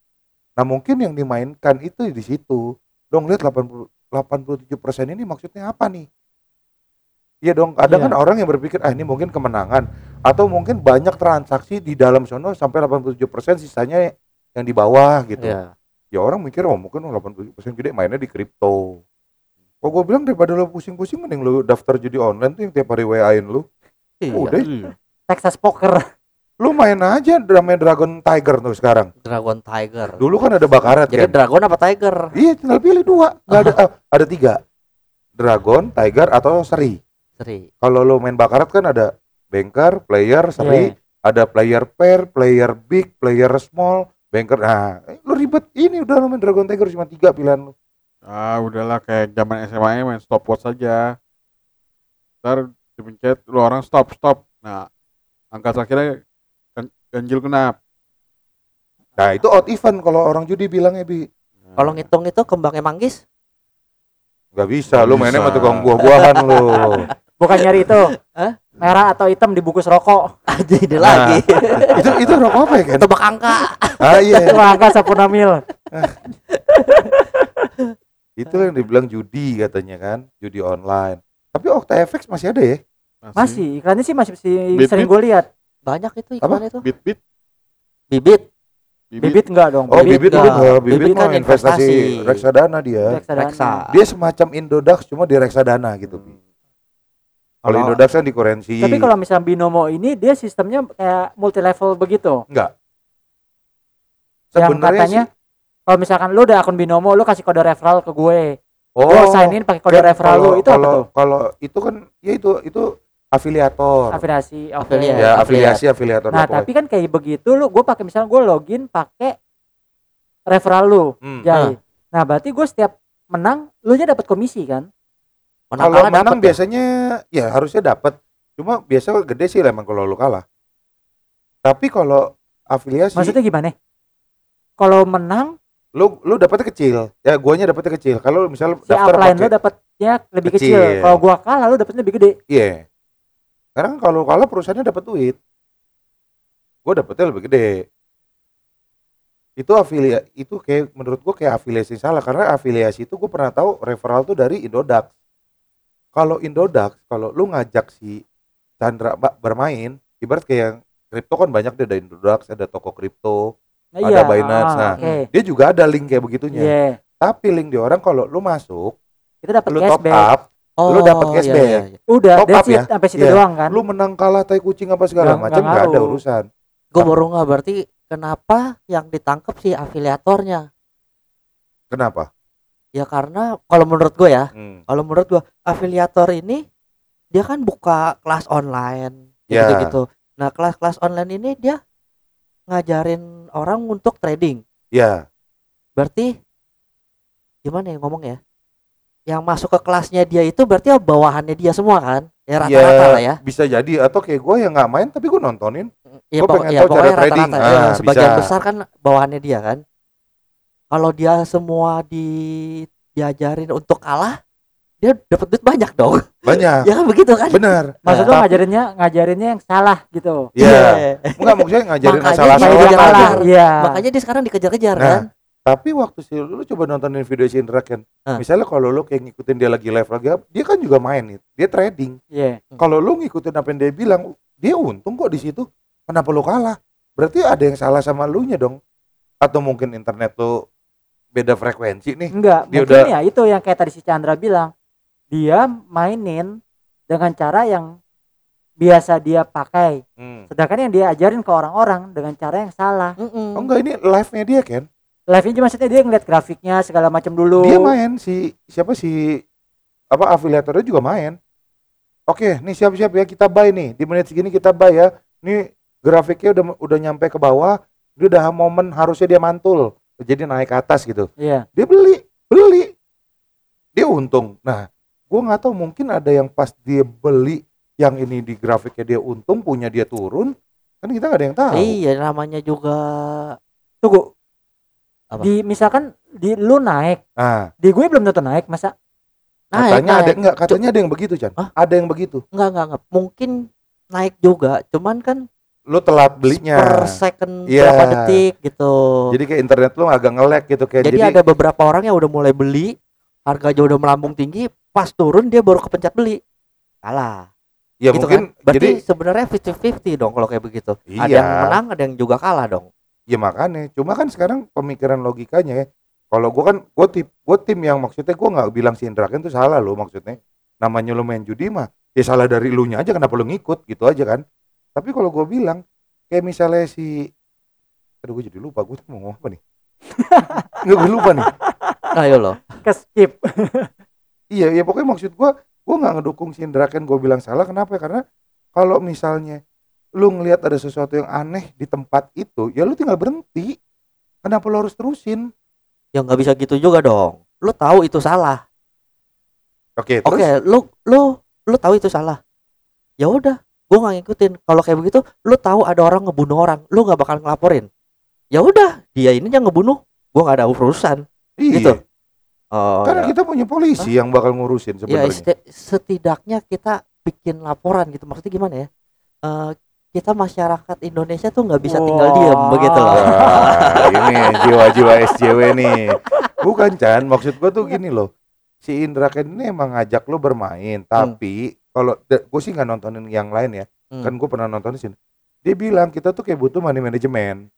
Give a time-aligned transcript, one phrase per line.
[0.52, 2.76] Nah mungkin yang dimainkan itu di situ.
[3.08, 6.04] Dong lihat 80 87% ini maksudnya apa nih?
[7.42, 8.06] Iya dong, ada Iya.
[8.06, 9.88] kan orang yang berpikir ah ini mungkin kemenangan.
[10.22, 14.14] Atau mungkin banyak transaksi di dalam sono sampai 87% sisanya
[14.54, 15.48] yang di bawah gitu.
[15.48, 15.74] Iya.
[16.12, 19.00] Ya orang mikir oh mungkin oh, 87% gede mainnya di kripto.
[19.80, 23.02] Kok gue bilang daripada lo pusing-pusing mending lo daftar judi online tuh yang tiap hari
[23.02, 23.64] WA-in lu.
[24.20, 24.32] Iya.
[24.32, 24.92] Udah, Iya.
[25.24, 26.20] Texas Poker.
[26.60, 29.10] lu main aja namanya Dragon Tiger tuh sekarang.
[29.18, 30.14] Dragon Tiger.
[30.14, 31.32] Dulu kan ada bakarat Jadi kan.
[31.32, 32.16] dragon apa tiger?
[32.30, 33.34] Iya, tinggal pilih dua.
[33.42, 34.54] Nggak ada ah, ada tiga.
[35.32, 37.00] Dragon, Tiger atau Seri.
[37.34, 37.72] Seri.
[37.74, 39.16] Kalau lo main bakarat kan ada
[39.48, 41.00] banker, player, seri, Iya.
[41.24, 44.56] ada player pair, player big, player small, banker.
[44.56, 45.68] Nah, eh, lu ribet.
[45.76, 47.76] Ini udah lo main Dragon Tiger cuma tiga pilihan lu.
[48.22, 51.18] ah udahlah kayak zaman SMA main stopwatch saja
[52.38, 54.86] ntar dipencet lu orang stop stop nah
[55.50, 56.22] angka terakhirnya
[56.70, 57.82] kan, ganjil genap
[59.12, 61.28] Nah, itu out event kalau orang judi bilangnya bi.
[61.60, 63.28] Nah, Kalau ngitung itu kembangnya manggis?
[64.56, 66.64] Gak bisa, lu Nggak mainnya sama tukang buah-buahan lu.
[67.40, 68.00] Bukan nyari itu.
[68.32, 68.56] Hah?
[68.72, 70.38] Merah atau hitam dibungkus rokok.
[70.52, 71.04] Aja ide Nah.
[71.04, 71.38] lagi.
[72.00, 72.98] itu itu rokok apa ya kan?
[72.98, 73.56] Tebak angka.
[74.00, 74.38] Ah iya.
[74.42, 75.52] Itu angka Sampurna Mil.
[78.32, 81.20] itu yang dibilang judi katanya kan, judi online.
[81.52, 82.80] Tapi OctaFX masih ada ya?
[83.36, 85.52] Masih, iklannya sih masih, masih Bit, sering gue lihat.
[85.84, 86.78] Banyak itu iklan itu.
[86.80, 87.18] bit bit
[88.08, 88.42] Bibit.
[89.08, 89.86] Bibit enggak dong.
[89.88, 90.56] Oh, bibit, Bibit bibit, enggak.
[90.56, 90.80] enggak.
[90.80, 92.24] bibit, Bibit mah kan investasi investasi.
[92.24, 93.04] reksadana dia.
[93.20, 93.42] reksadana.
[93.44, 93.70] Reksa.
[93.88, 96.16] Dia semacam Indodax cuma di reksadana gitu.
[96.16, 96.32] Pi.
[97.62, 98.76] Kalau Indodax kan di currency.
[98.76, 102.42] Tapi kalau misalnya binomo ini dia sistemnya kayak multi level begitu.
[102.46, 102.74] enggak.
[104.52, 105.32] Yang Sebenarnya katanya sih,
[105.80, 108.42] kalau misalkan lu udah akun binomo lu kasih kode referral ke gue.
[108.92, 111.04] oh, Gue sign in pakai kode kan referral lu kalau- itu apa kalau tuh?
[111.14, 112.82] kalau itu kan ya itu itu
[113.30, 114.10] afiliator.
[114.12, 114.62] Afiliasi.
[114.74, 114.92] Oke.
[114.92, 115.16] Afiliat.
[115.16, 119.38] ya, afiliasi afiliator Nah, tapi kan kayak begitu lu gue pakai misalnya gue login pakai
[120.42, 121.40] referral lu, Hmm.
[121.40, 121.78] Jai.
[122.10, 124.90] Nah, berarti gue setiap menang lu nya dapat komisi kan?
[125.72, 126.42] Menang Kalau kalah menang ya?
[126.44, 126.84] biasanya
[127.32, 128.20] ya harusnya dapat.
[128.60, 130.44] Cuma biasa gede sih emang kalau lu kalah.
[131.64, 132.36] Tapi kalau
[132.68, 133.72] afiliasi Maksudnya gimana?
[134.76, 135.56] Kalau menang
[135.96, 137.08] lu lu dapatnya kecil.
[137.24, 138.20] Ya guanya dapatnya kecil.
[138.20, 140.76] Kalau misal si daftar upline lu dapatnya lebih kecil.
[140.76, 141.00] Kecil.
[141.00, 142.30] Kalau gua kalah lu dapatnya lebih gede.
[142.52, 142.84] iya.
[143.72, 145.36] Sekarang kalau kalah perusahaannya dapat duit.
[146.84, 147.88] Gua dapetnya lebih gede.
[149.56, 153.80] Itu afiliasi itu kayak menurut gua kayak afiliasi salah karena afiliasi itu gua pernah tahu
[153.80, 155.21] referral tuh dari Indodax.
[156.12, 158.20] Kalau Indodax, kalau lu ngajak si
[158.76, 160.76] Chandra bermain, ibarat kayak yang
[161.08, 163.56] kripto kan banyak deh ada Indodax, ada toko kripto,
[163.92, 164.94] Nah, Ada Binance, ah, nah.
[164.96, 165.28] Oke.
[165.28, 166.62] dia juga ada link kayak begitunya.
[166.64, 166.88] Iya.
[167.20, 168.96] Tapi link di orang kalau lu masuk,
[169.36, 170.32] Kita dapat lu top cashback.
[170.32, 170.40] up,
[170.80, 171.66] Lu dapet iya, cashback.
[171.68, 171.98] iya, iya.
[172.08, 172.82] Udah, Top up ya?
[172.88, 173.36] sampai situ Iya.
[173.36, 173.68] doang kan.
[173.68, 176.44] lu menang kalah tai kucing apa segala macam nggak nggak ada urusan.
[176.88, 177.74] Gue baru nggak berarti
[178.08, 180.72] kenapa yang ditangkap si afiliatornya?
[181.92, 182.32] Kenapa?
[182.92, 184.84] Ya karena kalau menurut gue ya, Hmm.
[184.84, 186.68] kalau menurut gue afiliator ini
[187.26, 189.64] dia kan buka kelas online Ya.
[189.64, 190.00] gitu gitu.
[190.36, 191.80] Nah kelas-kelas online ini dia
[192.62, 194.60] ngajarin orang untuk trading.
[194.88, 195.32] Ya,
[195.92, 196.40] Berarti
[197.60, 198.36] gimana ya ngomong ya?
[199.22, 202.22] Yang masuk ke kelasnya dia itu berarti ya bawahannya dia semua kan?
[202.42, 203.34] Ya rata-rata lah ya.
[203.38, 205.88] bisa jadi atau kayak gue yang nggak main tapi gue nontonin.
[206.26, 207.48] Ya, pokok- pengen ya tahu cara pokoknya trading.
[207.48, 208.38] rata-rata ya, Ah, sebagian bisa.
[208.38, 209.78] besar kan bawahannya dia kan.
[210.92, 212.28] Kalau dia semua di
[213.16, 214.44] diajarin untuk kalah,
[215.00, 216.20] dia dapat duit banyak dong.
[216.44, 216.84] Banyak.
[216.88, 217.48] ya kan begitu kan?
[217.48, 217.84] Benar.
[218.04, 220.52] Maksud Nah, ngajarinnya ngajarinnya yang salah gitu.
[220.52, 221.16] Iya.
[221.40, 223.26] Enggak maksudnya ngajarin Makanya masalah dia Supaya salah aja.
[223.40, 223.70] Iya.
[223.88, 225.22] Makanya dia sekarang dikejar-kejar Nah, kan.
[225.62, 228.04] Tapi waktu si lu coba nontonin video si Indra Ken.
[228.28, 228.36] Ah.
[228.36, 231.38] Misalnya kalau lu kayak ngikutin dia lagi live lagi dia kan juga main nih.
[231.56, 232.12] Dia trading.
[232.28, 232.60] Iya.
[232.76, 235.64] Kalau lu ngikutin apa yang dia bilang, dia untung kok di situ.
[236.04, 236.76] Kenapa lu kalah?
[237.16, 238.76] Berarti ada yang salah sama lu nya dong.
[239.40, 240.66] Atau mungkin internet lu
[241.32, 242.30] beda frekuensi nih.
[242.30, 244.76] Enggak, Dia mungkin udah- ya itu yang kayak tadi si Chandra bilang.
[245.32, 246.60] Dia mainin
[247.08, 247.96] dengan cara yang
[248.76, 250.04] biasa dia pakai.
[250.12, 250.44] Hmm.
[250.52, 253.16] Sedangkan yang dia ajarin ke orang-orang dengan cara yang salah.
[253.16, 253.56] Mm-mm.
[253.56, 254.84] Oh enggak ini live-nya dia kan?
[255.24, 257.64] Live-nya maksudnya dia ngeliat grafiknya segala macam dulu.
[257.64, 259.40] Dia main si siapa si
[260.04, 261.40] apa afiliatornya juga main.
[262.28, 263.96] Oke, nih siap-siap ya kita buy nih.
[263.96, 265.08] Di menit segini kita buy ya.
[265.40, 265.72] Nih
[266.04, 267.80] grafiknya udah udah nyampe ke bawah.
[268.12, 269.96] Dia udah momen harusnya dia mantul.
[270.20, 271.32] Jadi naik ke atas gitu.
[271.38, 271.64] Iya.
[271.72, 272.92] Dia beli, beli.
[273.92, 274.60] Dia untung.
[274.60, 274.92] Nah,
[275.28, 277.64] gua nggak tahu mungkin ada yang pas dia beli
[277.96, 280.56] yang ini di grafiknya dia untung punya dia turun
[281.02, 281.74] kan kita nggak ada yang tahu.
[281.82, 282.96] Iya, namanya juga
[284.02, 284.34] Tunggu.
[285.30, 285.46] Apa?
[285.46, 288.98] Di misalkan di lu naik, Nah, di gue belum tentu naik, masa
[289.70, 290.36] naik, katanya ada naik.
[290.42, 291.52] enggak katanya ada yang begitu, Chan.
[291.54, 291.70] Hah?
[291.72, 292.42] Ada yang begitu.
[292.50, 293.02] Enggak, enggak, enggak.
[293.08, 293.50] Mungkin
[294.12, 295.38] naik juga, cuman kan
[295.82, 296.78] Lu telat belinya.
[296.78, 297.90] per second Iya.
[297.90, 298.92] berapa detik gitu.
[299.34, 302.54] Jadi kayak internet lu agak nge-lag gitu kayak Jadi, ada beberapa orang yang udah mulai
[302.54, 302.94] beli,
[303.42, 306.38] harganya udah melambung tinggi, pas turun dia baru kepencet beli.
[306.98, 307.50] Kalah.
[307.98, 308.62] ya gitu mungkin kan?
[308.66, 310.90] Berarti jadi sebenarnya 50-50 dong kalau kayak begitu.
[310.90, 311.38] Ada Iya.
[311.38, 312.86] yang menang, ada yang juga kalah dong.
[313.22, 315.86] ya makanya cuma kan sekarang pemikiran logikanya ya
[316.26, 319.46] kalau gua kan gua tip gua tim yang maksudnya gua nggak bilang si Indra itu
[319.46, 320.42] salah lo maksudnya
[320.74, 324.10] namanya lu main judi mah ya salah dari lu nya aja kenapa lu ngikut gitu
[324.10, 324.40] aja kan
[324.92, 325.82] tapi kalau gua bilang
[326.28, 327.28] kayak misalnya si
[328.22, 329.60] aduh gue jadi lupa gue mau ngomong apa nih
[330.86, 331.46] nggak gue lupa nih
[332.12, 332.56] Ayo loh.
[332.84, 333.40] ke skip.
[334.54, 337.98] iya ya pokoknya maksud gua gua nggak ngedukung si Indra Ken gue bilang salah kenapa
[337.98, 338.22] karena
[338.70, 339.64] kalau misalnya
[340.12, 343.80] lu ngelihat ada sesuatu yang aneh di tempat itu ya lu tinggal berhenti
[344.38, 345.50] kenapa lu harus terusin
[346.12, 347.40] Ya nggak bisa gitu juga dong.
[347.64, 348.68] Lu tahu itu salah.
[349.96, 352.44] oke terus Oke, lu lu lu tahu itu salah.
[353.16, 353.56] Ya udah,
[353.92, 354.52] gua nggak ngikutin.
[354.64, 357.92] Kalau kayak begitu, lu tahu ada orang ngebunuh orang, lu nggak bakal ngelaporin.
[358.48, 360.00] Ya udah, dia ini yang ngebunuh,
[360.32, 361.28] gua nggak ada urusan.
[361.60, 361.76] iya.
[361.76, 361.92] gitu.
[362.72, 363.36] Oh, karena ya.
[363.36, 368.24] kita punya polisi yang bakal ngurusin ya sebenarnya seti- setidaknya kita bikin laporan gitu.
[368.24, 368.86] Maksudnya gimana ya?
[369.44, 369.70] Eh,
[370.16, 372.36] kita masyarakat Indonesia tuh nggak bisa tinggal Wah.
[372.40, 373.12] diem begitu loh.
[373.12, 376.00] Wah, ini jiwa-jiwa SJW nih
[376.64, 378.32] bukan Chan maksud gua tuh gini loh
[378.82, 383.48] si Indra Ken ini emang ngajak lo bermain tapi kalau gue sih nggak nontonin yang
[383.48, 384.20] lain ya Hmm.
[384.20, 385.16] kan gue pernah nonton di sini
[385.60, 387.72] dia bilang kita tuh kayak butuh money management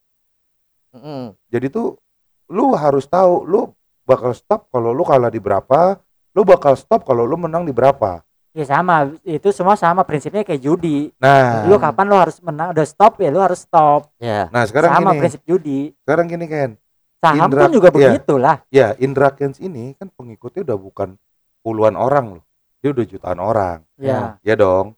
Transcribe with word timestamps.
Mm-mm. 0.90 1.34
Jadi 1.46 1.66
tuh 1.68 1.98
lu 2.46 2.70
harus 2.72 3.02
tahu 3.04 3.42
lu 3.42 3.60
bakal 4.02 4.30
stop 4.30 4.70
kalau 4.70 4.94
lu 4.94 5.02
kalah 5.02 5.26
di 5.26 5.38
berapa, 5.38 5.98
lu 6.30 6.42
bakal 6.44 6.78
stop 6.78 7.02
kalau 7.02 7.26
lu 7.26 7.34
menang 7.34 7.64
di 7.64 7.74
berapa. 7.74 8.22
Ya 8.54 8.62
sama, 8.62 9.10
itu 9.26 9.50
semua 9.50 9.74
sama 9.74 10.06
prinsipnya 10.06 10.46
kayak 10.46 10.62
judi. 10.62 11.10
Nah, 11.18 11.66
Lu 11.66 11.74
kapan 11.74 12.06
lu 12.06 12.14
harus 12.14 12.38
menang, 12.38 12.70
udah 12.70 12.86
stop 12.86 13.18
ya 13.18 13.26
lu 13.26 13.42
harus 13.42 13.66
stop. 13.66 14.14
Ya. 14.14 14.46
nah 14.54 14.62
sekarang 14.62 14.94
sama 14.94 15.10
gini, 15.10 15.18
prinsip 15.18 15.42
judi. 15.42 15.80
sekarang 16.06 16.30
gini 16.30 16.46
Ken. 16.46 16.70
Saham 17.18 17.50
Indra- 17.50 17.66
pun 17.66 17.72
juga 17.74 17.88
iya. 17.90 18.14
begitulah. 18.14 18.56
Ya, 18.70 18.88
Indra 19.02 19.34
Kens 19.34 19.58
ini 19.58 19.98
kan 19.98 20.06
pengikutnya 20.14 20.62
udah 20.62 20.78
bukan 20.78 21.18
puluhan 21.66 21.98
orang 21.98 22.38
loh. 22.38 22.43
Dia 22.84 22.92
udah 22.92 23.06
jutaan 23.08 23.40
orang. 23.40 23.78
Ya. 23.96 24.36
Ya 24.44 24.54
dong. 24.60 24.92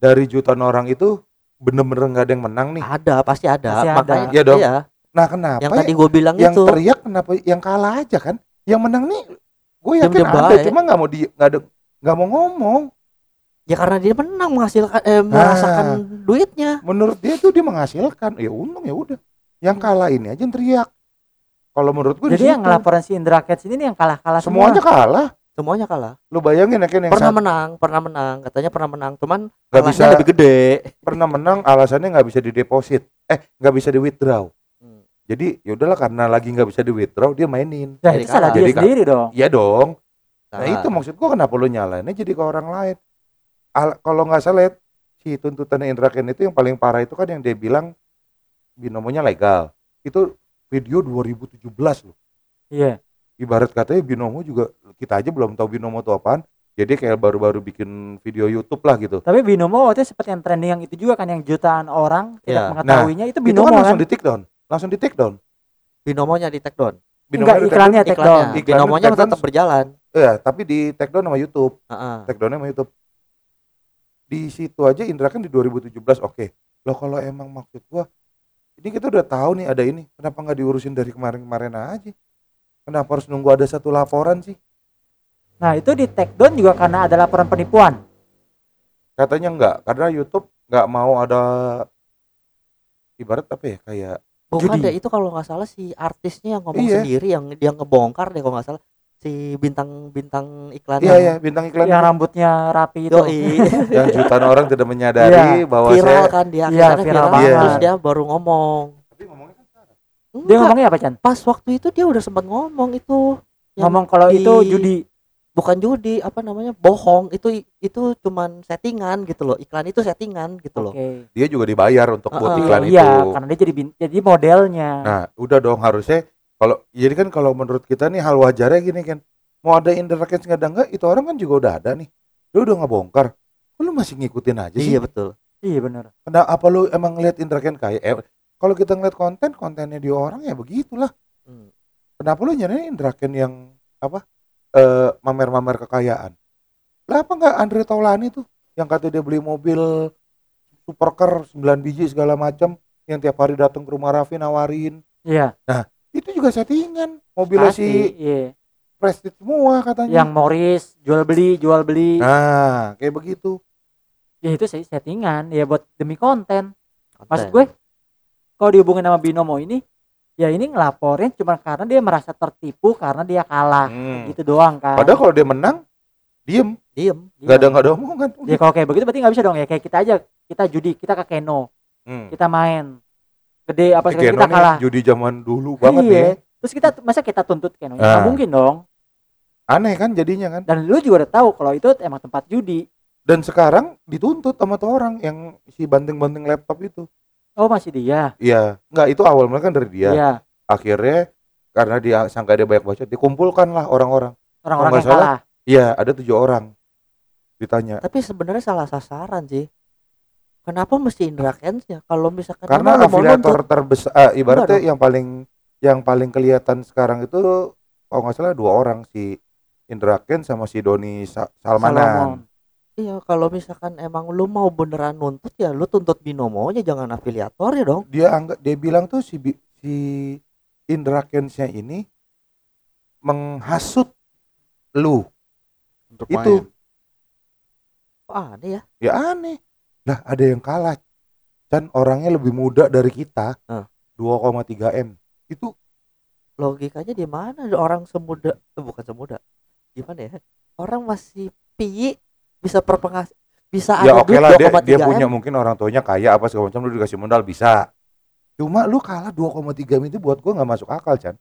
Dari 0.00 0.24
jutaan 0.24 0.64
orang 0.64 0.88
itu 0.88 1.20
bener-bener 1.60 2.08
nggak 2.08 2.24
ada 2.24 2.32
yang 2.32 2.44
menang 2.48 2.68
nih. 2.72 2.80
Ada, 2.80 3.20
pasti 3.20 3.44
ada. 3.44 3.84
Pasti 3.84 3.88
ada. 3.92 3.98
Makanya 4.00 4.28
Iya 4.32 4.42
dong. 4.48 4.58
iya. 4.58 4.74
Nah, 5.12 5.26
kenapa 5.28 5.60
Yang 5.60 5.72
ya 5.76 5.78
tadi 5.84 5.92
gue 5.92 6.08
bilang 6.08 6.36
yang 6.40 6.56
itu. 6.56 6.64
teriak 6.64 6.98
kenapa 7.04 7.30
yang 7.44 7.60
kalah 7.60 8.00
aja 8.00 8.16
kan? 8.16 8.40
Yang 8.64 8.80
menang 8.80 9.04
nih 9.12 9.22
gue 9.82 9.94
yakin 10.00 10.08
Diam-diam 10.24 10.46
ada, 10.46 10.64
cuma 10.64 10.78
nggak 10.80 10.96
mau 10.96 11.08
di 11.10 11.20
nggak 11.28 11.48
ada 11.52 11.58
nggak 12.00 12.16
mau 12.16 12.26
ngomong. 12.32 12.82
Ya 13.68 13.76
karena 13.76 13.96
dia 14.00 14.14
menang 14.16 14.50
menghasilkan 14.56 15.00
eh, 15.04 15.20
merasakan 15.20 15.86
duitnya. 16.24 16.80
Menurut 16.80 17.20
dia 17.20 17.36
tuh 17.36 17.52
dia 17.52 17.60
menghasilkan. 17.60 18.40
Ya 18.40 18.48
untung 18.48 18.88
ya 18.88 18.96
udah. 18.96 19.20
Yang 19.60 19.76
kalah 19.84 20.08
ini 20.08 20.32
aja 20.32 20.40
yang 20.40 20.50
teriak. 20.50 20.88
Kalau 21.76 21.92
menurut 21.92 22.16
gue 22.16 22.32
Jadi 22.32 22.48
yang 22.48 22.64
ngelaporin 22.64 23.04
si 23.04 23.12
Indra 23.12 23.44
Kents 23.44 23.68
ini 23.68 23.76
nih 23.76 23.86
yang 23.92 23.96
kalah-kalah 24.00 24.40
semua. 24.40 24.72
semuanya 24.72 24.80
kalah. 24.80 25.28
Semuanya 25.52 25.84
kalah. 25.84 26.16
Lu 26.32 26.40
bayangin 26.40 26.80
ya 26.80 26.88
kan 26.88 27.00
yang 27.04 27.12
Pernah 27.12 27.28
satu 27.28 27.38
menang, 27.44 27.68
pernah 27.76 28.00
menang, 28.00 28.36
katanya 28.40 28.70
pernah 28.72 28.88
menang, 28.88 29.12
cuman 29.20 29.40
nggak 29.68 29.84
bisa 29.84 30.02
lebih 30.16 30.26
gede. 30.32 30.56
pernah 31.04 31.28
menang 31.28 31.58
alasannya 31.60 32.08
nggak 32.08 32.26
bisa 32.32 32.40
dideposit. 32.40 33.04
Eh 33.28 33.38
nggak 33.60 33.74
bisa 33.76 33.88
di 33.92 34.00
withdraw. 34.00 34.48
Hmm. 34.80 35.04
Jadi 35.28 35.60
ya 35.60 35.76
udahlah 35.76 36.00
karena 36.00 36.24
lagi 36.24 36.48
nggak 36.56 36.68
bisa 36.72 36.80
di 36.80 36.88
withdraw 36.88 37.36
dia 37.36 37.44
mainin. 37.44 38.00
Nah, 38.00 38.16
Jadi 38.16 38.24
itu 38.24 38.32
salah 38.32 38.48
dia 38.48 38.64
Jadi 38.64 38.72
sendiri 38.80 39.02
dong. 39.04 39.28
Iya 39.36 39.46
dong. 39.52 39.88
Nah 40.52 40.58
Salah. 40.64 40.72
itu 40.72 40.86
maksud 40.88 41.14
gua 41.20 41.28
kenapa 41.36 41.52
lu 41.60 41.68
nyalainnya 41.68 42.12
jadi 42.16 42.32
ke 42.32 42.42
orang 42.42 42.66
lain. 42.72 42.96
Al- 43.76 43.98
kalau 44.00 44.22
nggak 44.24 44.40
salah 44.40 44.72
si 45.20 45.36
tuntutan 45.36 45.84
Indra 45.84 46.08
Ken 46.08 46.32
itu 46.32 46.48
yang 46.48 46.56
paling 46.56 46.80
parah 46.80 47.04
itu 47.04 47.12
kan 47.12 47.28
yang 47.28 47.44
dia 47.44 47.52
bilang 47.52 47.92
binomonya 48.72 49.20
legal. 49.20 49.68
Itu 50.00 50.40
video 50.72 51.04
2017 51.04 51.68
loh. 52.08 52.16
Iya. 52.72 53.04
Ibarat 53.42 53.74
katanya 53.74 53.98
binomo 54.00 54.38
juga 54.40 54.70
kita 54.94 55.18
aja 55.18 55.28
belum 55.28 55.58
tahu 55.58 55.74
binomo 55.74 55.98
itu 55.98 56.14
apaan. 56.14 56.46
Jadi 56.72 56.94
kayak 56.96 57.18
baru-baru 57.18 57.58
bikin 57.60 57.90
video 58.22 58.46
YouTube 58.46 58.80
lah 58.80 58.96
gitu. 58.96 59.18
Tapi 59.18 59.42
binomo 59.42 59.84
waktu 59.84 60.00
itu 60.00 60.14
seperti 60.14 60.30
yang 60.30 60.40
trending 60.40 60.70
yang 60.70 60.80
itu 60.80 60.94
juga 60.94 61.18
kan 61.18 61.26
yang 61.26 61.42
jutaan 61.42 61.84
orang 61.84 62.38
tidak 62.40 62.62
Iya. 62.62 62.70
mengetahuinya 62.70 63.24
itu 63.26 63.36
Itu 63.36 63.44
binomo 63.44 63.66
kan 63.66 63.72
kan. 63.72 63.78
langsung 63.82 63.98
di 63.98 64.06
take 64.06 64.22
down, 64.22 64.40
langsung 64.70 64.88
di 64.88 64.96
take 64.96 65.12
down. 65.12 65.34
Binomonya 66.00 66.48
di 66.48 66.58
take 66.58 66.78
down. 66.78 66.94
Enggak 67.28 67.58
di 67.58 67.60
take 67.60 67.68
iklannya 67.68 68.00
take 68.02 68.14
down. 68.14 68.24
Iklannya. 68.24 68.46
Iklannya 68.54 68.64
Binomonya 68.64 69.04
take 69.04 69.18
down. 69.18 69.28
tetap 69.28 69.40
berjalan. 69.40 69.84
Iya, 70.12 70.32
tapi 70.38 70.60
di 70.62 70.78
take 70.92 71.10
down 71.10 71.24
sama 71.26 71.36
YouTube. 71.36 71.74
Heeh. 71.90 72.16
take 72.24 72.38
downnya 72.38 72.56
sama 72.56 72.68
YouTube. 72.70 72.90
Di 74.24 74.40
situ 74.48 74.80
aja 74.82 75.02
Indra 75.04 75.28
kan 75.28 75.40
di 75.40 75.50
2017 75.50 75.92
oke. 76.20 76.46
Loh 76.82 76.96
kalau 76.96 77.18
emang 77.18 77.52
maksud 77.52 77.82
gua 77.86 78.08
ini 78.74 78.88
kita 78.88 79.06
udah 79.06 79.20
tahu 79.20 79.50
nih 79.54 79.66
ada 79.68 79.82
ini, 79.84 80.08
kenapa 80.16 80.40
nggak 80.40 80.56
diurusin 80.56 80.96
dari 80.96 81.12
kemarin-kemarin 81.12 81.74
aja? 81.76 82.10
Kenapa 82.82 83.08
harus 83.12 83.26
nunggu 83.26 83.48
ada 83.48 83.64
satu 83.64 83.88
laporan 83.88 84.40
sih? 84.40 84.58
Nah, 85.56 85.78
itu 85.78 85.94
di 85.94 86.06
take 86.06 86.34
down 86.34 86.52
juga 86.52 86.74
karena 86.74 87.06
ada 87.06 87.14
laporan 87.16 87.46
penipuan. 87.46 88.02
Katanya 89.14 89.48
enggak, 89.48 89.76
karena 89.84 90.06
YouTube 90.10 90.50
nggak 90.66 90.86
mau 90.88 91.16
ada 91.16 91.40
ibarat 93.14 93.46
apa 93.46 93.64
ya 93.66 93.78
kayak 93.84 94.16
Bukan 94.48 94.68
Judi. 94.74 94.84
deh 94.84 94.94
itu 94.94 95.06
kalau 95.06 95.32
nggak 95.32 95.46
salah 95.46 95.64
si 95.64 95.94
artisnya 95.94 96.58
yang 96.58 96.62
ngomong 96.62 96.82
Iya. 96.82 96.96
sendiri 97.00 97.26
yang 97.30 97.44
dia 97.54 97.70
ngebongkar 97.70 98.32
deh 98.32 98.40
kalau 98.40 98.52
nggak 98.52 98.66
salah 98.66 98.82
si 99.16 99.54
bintang-bintang 99.56 100.74
iklan 100.74 100.98
iya 101.00 101.16
ya 101.16 101.34
bintang 101.38 101.70
iklan 101.70 101.86
yang 101.86 102.02
itu. 102.02 102.08
rambutnya 102.10 102.50
rapi 102.68 103.00
itu. 103.06 103.14
Yoi. 103.14 103.40
yang 103.96 104.06
jutaan 104.10 104.44
orang 104.44 104.66
tidak 104.66 104.84
menyadari 104.84 105.62
bahwa 105.64 105.94
viral 105.94 106.04
saya 106.04 106.24
kan 106.28 106.46
dia 106.48 106.66
Iya, 106.68 106.88
viral 106.92 107.00
viral, 107.00 107.26
banget. 107.30 107.52
terus 107.54 107.76
dia 107.78 107.92
baru 107.96 108.22
ngomong 108.26 108.84
tapi 109.08 109.22
ngomongnya 109.24 109.61
sekarang. 110.32 110.48
Dia 110.48 110.56
Enggak, 110.56 110.60
ngomongnya 110.64 110.88
apa, 110.88 110.98
Chan? 110.98 111.14
pas 111.20 111.38
waktu 111.38 111.70
itu 111.76 111.86
dia 111.92 112.04
udah 112.08 112.22
sempat 112.24 112.44
ngomong 112.44 112.90
itu 112.96 113.36
Ngomong 113.72 114.04
kalau 114.04 114.28
di- 114.28 114.40
itu 114.40 114.54
judi. 114.66 114.96
bukan 115.52 115.76
judi 115.76 116.16
apa 116.18 116.40
namanya 116.40 116.72
bohong 116.72 117.28
itu 117.28 117.60
itu 117.76 118.02
cuman 118.20 118.64
settingan 118.64 119.28
gitu 119.28 119.44
loh 119.44 119.56
iklan 119.60 119.84
itu 119.84 120.00
settingan 120.00 120.56
gitu 120.56 120.80
loh 120.80 120.96
Oke. 120.96 121.28
dia 121.36 121.44
juga 121.44 121.68
dibayar 121.68 122.08
untuk 122.08 122.32
buat 122.32 122.56
Heeh. 122.56 122.60
iklan 122.64 122.82
Iya, 122.88 123.04
itu. 123.04 123.32
karena 123.32 123.46
dia 123.48 123.58
jadi 123.60 123.72
jadi 124.00 124.18
modelnya. 124.24 124.90
Nah, 125.04 125.22
udah 125.36 125.58
dong 125.60 125.80
harusnya 125.84 126.24
kalau 126.56 126.80
jadi 126.92 127.14
kan 127.16 127.28
kalau 127.28 127.52
menurut 127.52 127.84
kita 127.84 128.08
nih 128.08 128.24
hal 128.24 128.40
wajarnya 128.40 128.80
gini 128.80 129.00
kan. 129.04 129.18
Mau 129.62 129.76
ada 129.78 129.94
Kents 130.26 130.42
nggak 130.48 130.58
ada 130.58 130.68
enggak, 130.68 130.88
itu 130.90 131.04
orang 131.06 131.24
kan 131.28 131.36
juga 131.38 131.54
udah 131.54 131.72
ada 131.78 131.90
nih. 131.94 132.08
Lu 132.50 132.66
udah 132.66 132.76
ngebongkar. 132.82 133.26
Lu 133.78 133.90
masih 133.94 134.18
ngikutin 134.18 134.58
aja 134.58 134.74
sih? 134.74 134.90
iya 134.90 134.98
betul 134.98 135.34
Iya 135.62 135.78
benar. 135.78 136.10
Kenapa 136.26 136.50
apa 136.50 136.66
lu 136.66 136.90
emang 136.90 137.14
ngeliat 137.14 137.38
Indra 137.38 137.62
Kents 137.62 137.78
kayak 137.78 138.02
eh, 138.02 138.18
kalau 138.62 138.78
kita 138.78 138.94
ngeliat 138.94 139.18
konten, 139.18 139.50
kontennya 139.58 139.98
dia 139.98 140.14
orang 140.14 140.46
ya 140.46 140.54
begitulah. 140.54 141.10
Hmm. 141.42 141.74
Kenapa 142.14 142.38
lu 142.46 142.54
nyariin 142.54 142.94
Indra 142.94 143.10
Kents 143.10 143.34
yang 143.34 143.74
apa? 143.98 144.22
eh 144.72 145.10
mamer-mamer 145.20 145.76
kekayaan. 145.84 146.32
Lah 147.04 147.18
apa 147.20 147.32
enggak 147.36 147.54
Andre 147.60 147.82
Taulani 147.84 148.32
tuh 148.32 148.46
yang 148.72 148.88
katanya 148.88 149.20
dia 149.20 149.24
beli 149.24 149.36
mobil 149.36 150.08
supercar 150.88 151.44
9 151.44 151.60
biji 151.84 152.08
segala 152.08 152.40
macam 152.40 152.80
yang 153.04 153.20
tiap 153.20 153.36
hari 153.36 153.52
datang 153.52 153.84
ke 153.84 153.90
rumah 153.92 154.16
Raffi 154.16 154.40
nawarin. 154.40 155.04
Iya. 155.26 155.52
Itu 156.08 156.32
juga 156.32 156.48
settingan. 156.48 157.20
Mobilnya 157.36 157.68
Pasti. 157.68 157.84
si 157.84 158.16
Iya. 158.16 158.56
Prestige 158.96 159.34
semua 159.34 159.82
katanya. 159.82 160.22
Yang 160.22 160.30
Morris 160.30 160.82
jual 161.02 161.26
beli, 161.26 161.58
jual 161.58 161.82
beli. 161.82 162.22
Nah, 162.22 162.94
kayak 162.96 163.12
begitu. 163.12 163.58
Ya 164.38 164.54
itu 164.54 164.64
sih 164.70 164.86
settingan 164.86 165.50
ya 165.50 165.66
buat 165.66 165.84
demi 165.98 166.14
konten. 166.14 166.72
Maksud 167.28 167.50
Konten. 167.50 167.54
gue 167.54 167.64
kalau 168.62 168.70
dihubungin 168.70 169.02
sama 169.02 169.18
binomo 169.18 169.58
ini 169.58 169.82
ya 170.32 170.46
ini 170.46 170.70
ngelaporin 170.70 171.34
cuma 171.34 171.58
karena 171.58 171.82
dia 171.84 171.98
merasa 171.98 172.30
tertipu 172.30 172.94
karena 172.94 173.20
dia 173.20 173.42
kalah 173.42 173.90
Hmm. 173.90 174.30
gitu 174.30 174.46
doang 174.46 174.78
kan. 174.78 174.94
Padahal 174.94 175.18
kalau 175.18 175.32
dia 175.32 175.42
menang, 175.42 175.76
diem, 176.40 176.78
diem 176.92 177.18
nggak 177.36 177.56
ada 177.56 177.66
nggak 177.68 177.82
ada 177.82 177.90
omongan. 177.92 178.28
Ya 178.46 178.56
kalau 178.56 178.70
kayak 178.70 178.86
begitu 178.86 179.02
berarti 179.02 179.20
nggak 179.20 179.34
bisa 179.34 179.42
dong 179.42 179.56
ya 179.56 179.66
kayak 179.66 179.82
kita 179.82 179.96
aja 179.98 180.14
kita 180.44 180.62
judi 180.68 180.94
kita 180.94 181.12
ke 181.16 181.24
keno 181.28 181.74
Hmm. 182.02 182.26
kita 182.28 182.46
main 182.46 183.02
gede 183.62 183.94
apa 183.94 184.08
Si 184.08 184.12
segala 184.12 184.26
Keno 184.26 184.36
kita 184.36 184.46
kalah 184.48 184.76
judi 184.76 185.00
zaman 185.00 185.34
dulu 185.40 185.70
banget 185.76 186.02
iya 186.04 186.10
nih. 186.10 186.34
terus 186.58 186.72
kita 186.72 186.88
masa 187.00 187.20
kita 187.20 187.42
tuntut 187.42 187.74
keno 187.76 187.94
Ah. 187.94 187.98
nggak 188.18 188.22
mungkin 188.24 188.48
dong 188.48 188.76
Aneh 189.64 189.94
kan 189.94 190.10
jadinya 190.10 190.50
kan. 190.50 190.62
dan 190.62 190.82
lu 190.82 190.98
juga 190.98 191.22
udah 191.22 191.30
tahu 191.32 191.48
kalau 191.52 191.72
itu 191.72 191.94
emang 191.98 192.18
tempat 192.18 192.46
judi 192.46 192.86
Dan 193.22 193.38
sekarang 193.38 193.94
dituntut 194.02 194.58
sama 194.58 194.74
tuh 194.74 194.90
orang 194.90 195.14
yang 195.18 195.36
si 195.68 195.86
banting-banting 195.86 196.42
laptop 196.42 196.74
itu. 196.80 197.06
Oh 197.54 197.66
masih 197.66 197.90
dia 197.90 198.32
Iya, 198.36 198.80
nggak 198.88 199.08
itu 199.08 199.22
awal 199.22 199.46
mereka 199.46 199.68
kan 199.68 199.74
dari 199.74 199.88
dia. 199.88 200.10
iya 200.10 200.30
Akhirnya 200.64 201.28
karena 201.72 201.96
dia 201.98 202.18
sangka 202.26 202.52
dia 202.52 202.64
banyak 202.64 202.82
bacot, 202.82 203.06
dikumpulkan 203.06 203.68
lah 203.68 203.86
orang-orang. 203.86 204.32
orang-orang 204.60 204.92
yang 204.94 205.04
salah, 205.04 205.38
Iya, 205.62 205.86
ada 205.92 206.10
tujuh 206.12 206.32
orang. 206.32 206.64
Ditanya. 207.56 207.98
tapi 207.98 208.18
sebenarnya 208.18 208.58
salah 208.60 208.84
sasaran 208.84 209.46
sih 209.46 209.70
kenapa 210.60 210.98
mesti 210.98 211.30
Indra 211.30 211.54
Kents 211.54 211.86
ya 211.86 212.02
kalau 212.02 212.26
misalkan 212.28 212.66
Karena 212.66 212.98
afiliator 213.00 213.62
terbesar, 213.62 214.10
ah, 214.12 214.30
ibaratnya 214.32 214.82
yang 214.82 214.98
paling 214.98 215.46
yang 215.78 216.02
paling 216.02 216.30
kelihatan 216.30 216.82
sekarang 216.82 217.22
itu 217.22 217.38
kalau 218.06 218.20
nggak 218.20 218.34
salah 218.34 218.50
dua 218.52 218.70
orang 218.72 219.06
si 219.08 219.38
Indra 219.86 220.18
Ken 220.18 220.42
sama 220.42 220.66
si 220.66 220.78
Doni 220.78 221.22
Sa- 221.22 221.50
Salomon. 221.58 222.42
Iya 223.02 223.18
kalau 223.26 223.50
misalkan 223.50 223.98
emang 223.98 224.30
lu 224.30 224.46
mau 224.46 224.70
beneran 224.70 225.18
nuntut 225.18 225.50
ya 225.58 225.74
lu 225.74 225.90
tuntut 225.90 226.22
binomonya 226.22 226.86
jangan 226.86 227.10
afiliator 227.10 227.74
ya 227.74 227.82
dong 227.82 228.02
Dia 228.06 228.30
anggap 228.30 228.62
dia 228.62 228.78
bilang 228.78 229.10
tuh 229.10 229.18
si 229.18 229.42
si 229.82 229.94
Indra 230.86 231.26
Kensnya 231.26 231.66
ini 231.66 232.06
menghasut 233.18 234.14
lu. 234.94 235.26
untuk 236.06 236.28
Itu 236.30 236.38
main. 236.38 236.62
Kok 238.30 238.36
aneh 238.38 238.70
ya 238.70 238.80
ya 239.02 239.12
aneh. 239.34 239.58
Lah 240.06 240.22
ada 240.22 240.44
yang 240.46 240.62
kalah. 240.62 240.94
Dan 241.66 241.88
orangnya 241.96 242.36
lebih 242.36 242.52
muda 242.52 242.86
dari 242.86 243.08
kita. 243.08 243.56
Ah. 243.64 243.88
2,3 244.20 244.92
M. 244.92 245.16
Itu 245.48 245.72
logikanya 246.60 247.16
di 247.16 247.26
mana 247.26 247.64
orang 247.72 248.04
semuda 248.04 248.54
eh, 248.54 248.82
bukan 248.82 249.02
semuda 249.02 249.36
gimana 249.96 250.20
ya 250.28 250.38
orang 250.76 251.02
masih 251.04 251.48
pi 251.76 252.16
bisa 252.62 252.78
perpengas 252.78 253.34
bisa 253.72 254.04
ya 254.04 254.12
ada 254.12 254.22
oke 254.22 254.28
duit 254.28 254.38
lah 254.38 254.52
dia, 254.54 254.68
dia 254.84 254.98
2,3 255.00 255.08
punya 255.08 255.26
M. 255.26 255.32
mungkin 255.32 255.52
orang 255.56 255.74
tuanya 255.80 256.04
kaya 256.04 256.36
apa 256.36 256.44
segala 256.52 256.68
macam 256.68 256.84
lu 256.84 256.92
dikasih 256.92 257.16
modal 257.16 257.40
bisa. 257.40 257.88
Cuma 258.60 258.84
lu 258.84 259.00
kalah 259.00 259.32
2,3 259.32 259.96
M 259.96 260.12
itu 260.12 260.20
buat 260.20 260.44
gua 260.44 260.60
nggak 260.60 260.70
masuk 260.76 260.92
akal 260.92 261.16
Chan. 261.16 261.40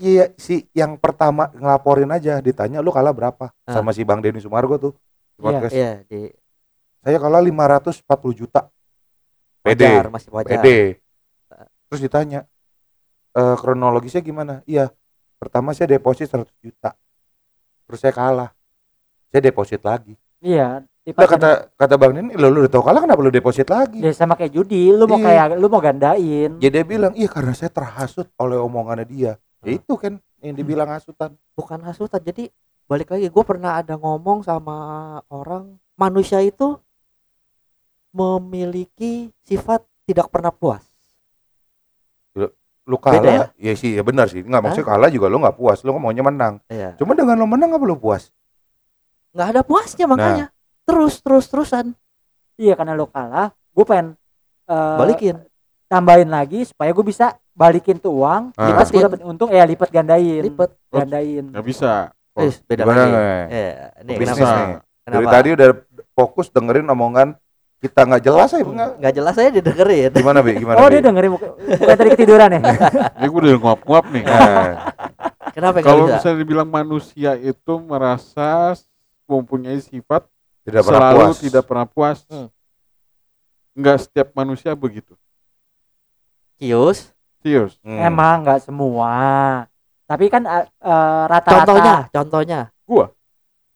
Iya 0.00 0.32
si 0.40 0.64
yang 0.72 0.96
pertama 0.96 1.52
ngelaporin 1.52 2.08
aja 2.08 2.40
ditanya 2.40 2.80
lu 2.80 2.88
kalah 2.88 3.12
berapa? 3.12 3.52
Ah. 3.68 3.76
sama 3.76 3.92
si 3.92 4.00
Bang 4.00 4.24
Denny 4.24 4.40
Sumargo 4.40 4.80
tuh. 4.80 4.92
Iya, 5.38 5.68
iya 5.70 5.92
di 6.08 6.32
saya 7.04 7.20
kalah 7.20 7.44
540 7.44 8.08
juta. 8.32 8.72
PD 9.60 9.84
wajar 9.84 10.08
masih 10.08 10.30
wajar. 10.32 10.50
PD 10.56 10.96
terus 11.88 12.00
ditanya 12.04 12.48
e, 13.36 13.42
kronologisnya 13.60 14.24
gimana? 14.24 14.64
Iya 14.64 14.88
pertama 15.36 15.76
saya 15.76 15.92
deposit 15.92 16.32
100 16.32 16.48
juta. 16.64 16.96
Terus 17.84 18.00
saya 18.00 18.16
kalah 18.16 18.56
saya 19.28 19.40
deposit 19.42 19.80
lagi 19.80 20.14
Iya. 20.38 20.86
Nah, 21.08 21.24
kata 21.24 21.72
kata 21.72 21.94
bang 21.96 22.12
Nin 22.14 22.26
lo 22.36 22.46
lu 22.46 22.62
udah 22.62 22.70
tau 22.70 22.84
kalah 22.84 23.00
kenapa 23.00 23.18
lu 23.18 23.32
deposit 23.32 23.64
lagi 23.66 23.98
ya 23.98 24.12
sama 24.12 24.36
kayak 24.36 24.52
judi, 24.52 24.92
lu 24.92 25.02
mau 25.02 25.16
Iya. 25.16 25.48
kayak 25.48 25.56
lu 25.56 25.66
mau 25.66 25.80
gandain. 25.80 26.50
ya 26.56 26.68
dia 26.68 26.84
bilang 26.84 27.10
iya 27.12 27.26
karena 27.26 27.50
saya 27.52 27.68
terhasut 27.68 28.28
oleh 28.36 28.54
omongannya 28.54 29.02
dia 29.04 29.32
ya 29.58 29.66
Hmm. 29.66 29.74
itu 29.74 29.92
kan 29.94 30.12
yang 30.38 30.54
dibilang 30.54 30.86
hasutan 30.86 31.34
bukan 31.52 31.80
hasutan 31.82 32.20
jadi 32.20 32.52
balik 32.84 33.10
lagi 33.10 33.26
gue 33.26 33.42
pernah 33.42 33.74
ada 33.74 33.96
ngomong 33.96 34.40
sama 34.40 34.76
orang 35.26 35.74
manusia 35.94 36.38
itu 36.38 36.78
memiliki 38.10 39.34
sifat 39.42 39.82
tidak 40.04 40.28
pernah 40.28 40.48
puas 40.50 40.84
lu 42.88 42.96
kalah 42.96 43.20
Beda 43.20 43.32
ya? 43.52 43.74
sih 43.76 43.96
ya 43.96 44.02
benar 44.02 44.32
sih 44.32 44.40
nggak 44.40 44.62
maksudnya 44.62 44.88
kalah 44.88 45.12
juga 45.12 45.28
lu 45.28 45.36
nggak 45.38 45.56
puas 45.56 45.84
lu 45.84 45.92
maunya 45.92 46.24
menang 46.24 46.56
Iya. 46.68 46.96
cuma 46.96 47.12
dengan 47.12 47.36
lu 47.36 47.44
menang 47.44 47.68
apa 47.68 47.84
lu 47.84 48.00
puas 48.00 48.32
nggak 49.30 49.48
ada 49.48 49.62
puasnya 49.62 50.06
makanya. 50.06 50.46
Terus 50.82 51.18
terus 51.18 51.46
terusan. 51.46 51.92
Iya 52.54 52.74
karena 52.74 52.92
lu 52.92 53.06
kalah, 53.06 53.50
gue 53.70 53.84
pengen 53.84 54.18
eh, 54.64 54.96
balikin. 54.96 55.36
tambahin 55.86 56.26
lagi 56.26 56.62
supaya 56.62 56.90
gue 56.90 57.00
bisa 57.02 57.32
balikin 57.50 57.96
tuh 57.96 58.12
uang, 58.14 58.52
Ah. 58.52 58.68
lipat 58.68 58.86
gue 58.88 59.00
dapet 59.00 59.20
untung, 59.22 59.48
ya 59.48 59.64
lipat 59.64 59.88
gandain, 59.88 60.42
lipet 60.42 60.70
gandain. 60.86 61.44
nggak 61.46 61.64
bisa. 61.64 62.12
Oh, 62.32 62.44
Terus 62.44 62.60
beda 62.62 62.82
gimana 62.82 63.02
lagi? 63.02 63.16
Eh, 63.50 63.72
ini 64.00 64.12
Bisnis 64.14 64.36
kenapa? 64.36 64.52
nih. 64.54 64.76
dari 64.78 65.16
kenapa 65.16 65.30
tadi 65.32 65.48
udah 65.50 65.68
fokus 66.12 66.46
dengerin 66.48 66.86
omongan 66.86 67.28
kita 67.78 68.00
nggak 68.04 68.22
jelas 68.22 68.48
ya 68.48 68.60
nggak 68.60 68.90
nggak 68.96 69.14
jelas 69.14 69.32
saya 69.32 69.48
didengerin. 69.50 70.10
Gimana 70.12 70.38
bi? 70.38 70.50
Gimana 70.54 70.76
Oh 70.76 70.86
Bi? 70.86 70.92
dia 70.92 71.00
dengerin 71.00 71.30
bukan, 71.32 71.48
bukan 71.56 71.96
tadi 71.96 72.08
ketiduran 72.12 72.48
ya? 72.50 72.60
ini 73.18 73.26
gue 73.26 73.40
udah 73.40 73.52
nguap-nguap 73.56 74.04
nih. 74.08 74.22
Nah, 74.22 74.70
kenapa 75.50 75.76
kalau 75.80 76.04
bisa? 76.04 76.14
misalnya 76.16 76.38
dibilang 76.38 76.68
manusia 76.68 77.30
itu 77.34 77.72
merasa 77.80 78.74
mempunyai 79.30 79.78
sifat 79.78 80.24
tidak 80.64 80.82
pernah 80.82 81.00
selalu 81.04 81.18
puas 81.20 81.36
tidak 81.38 81.62
pernah 81.62 81.86
puas 81.86 82.18
Hmm. 82.26 82.48
nggak 83.74 83.98
setiap 84.00 84.28
manusia 84.32 84.72
begitu 84.72 85.12
kius 86.56 87.12
serius 87.38 87.78
Hmm. 87.80 88.02
Emang 88.02 88.42
nggak 88.42 88.60
semua. 88.60 89.12
Tapi 90.04 90.26
kan 90.26 90.42
eh, 90.42 90.64
eh, 90.64 91.22
rata-rata. 91.24 91.52
contohnya 91.62 91.94
contohnya 92.10 92.60
Gua. 92.82 93.06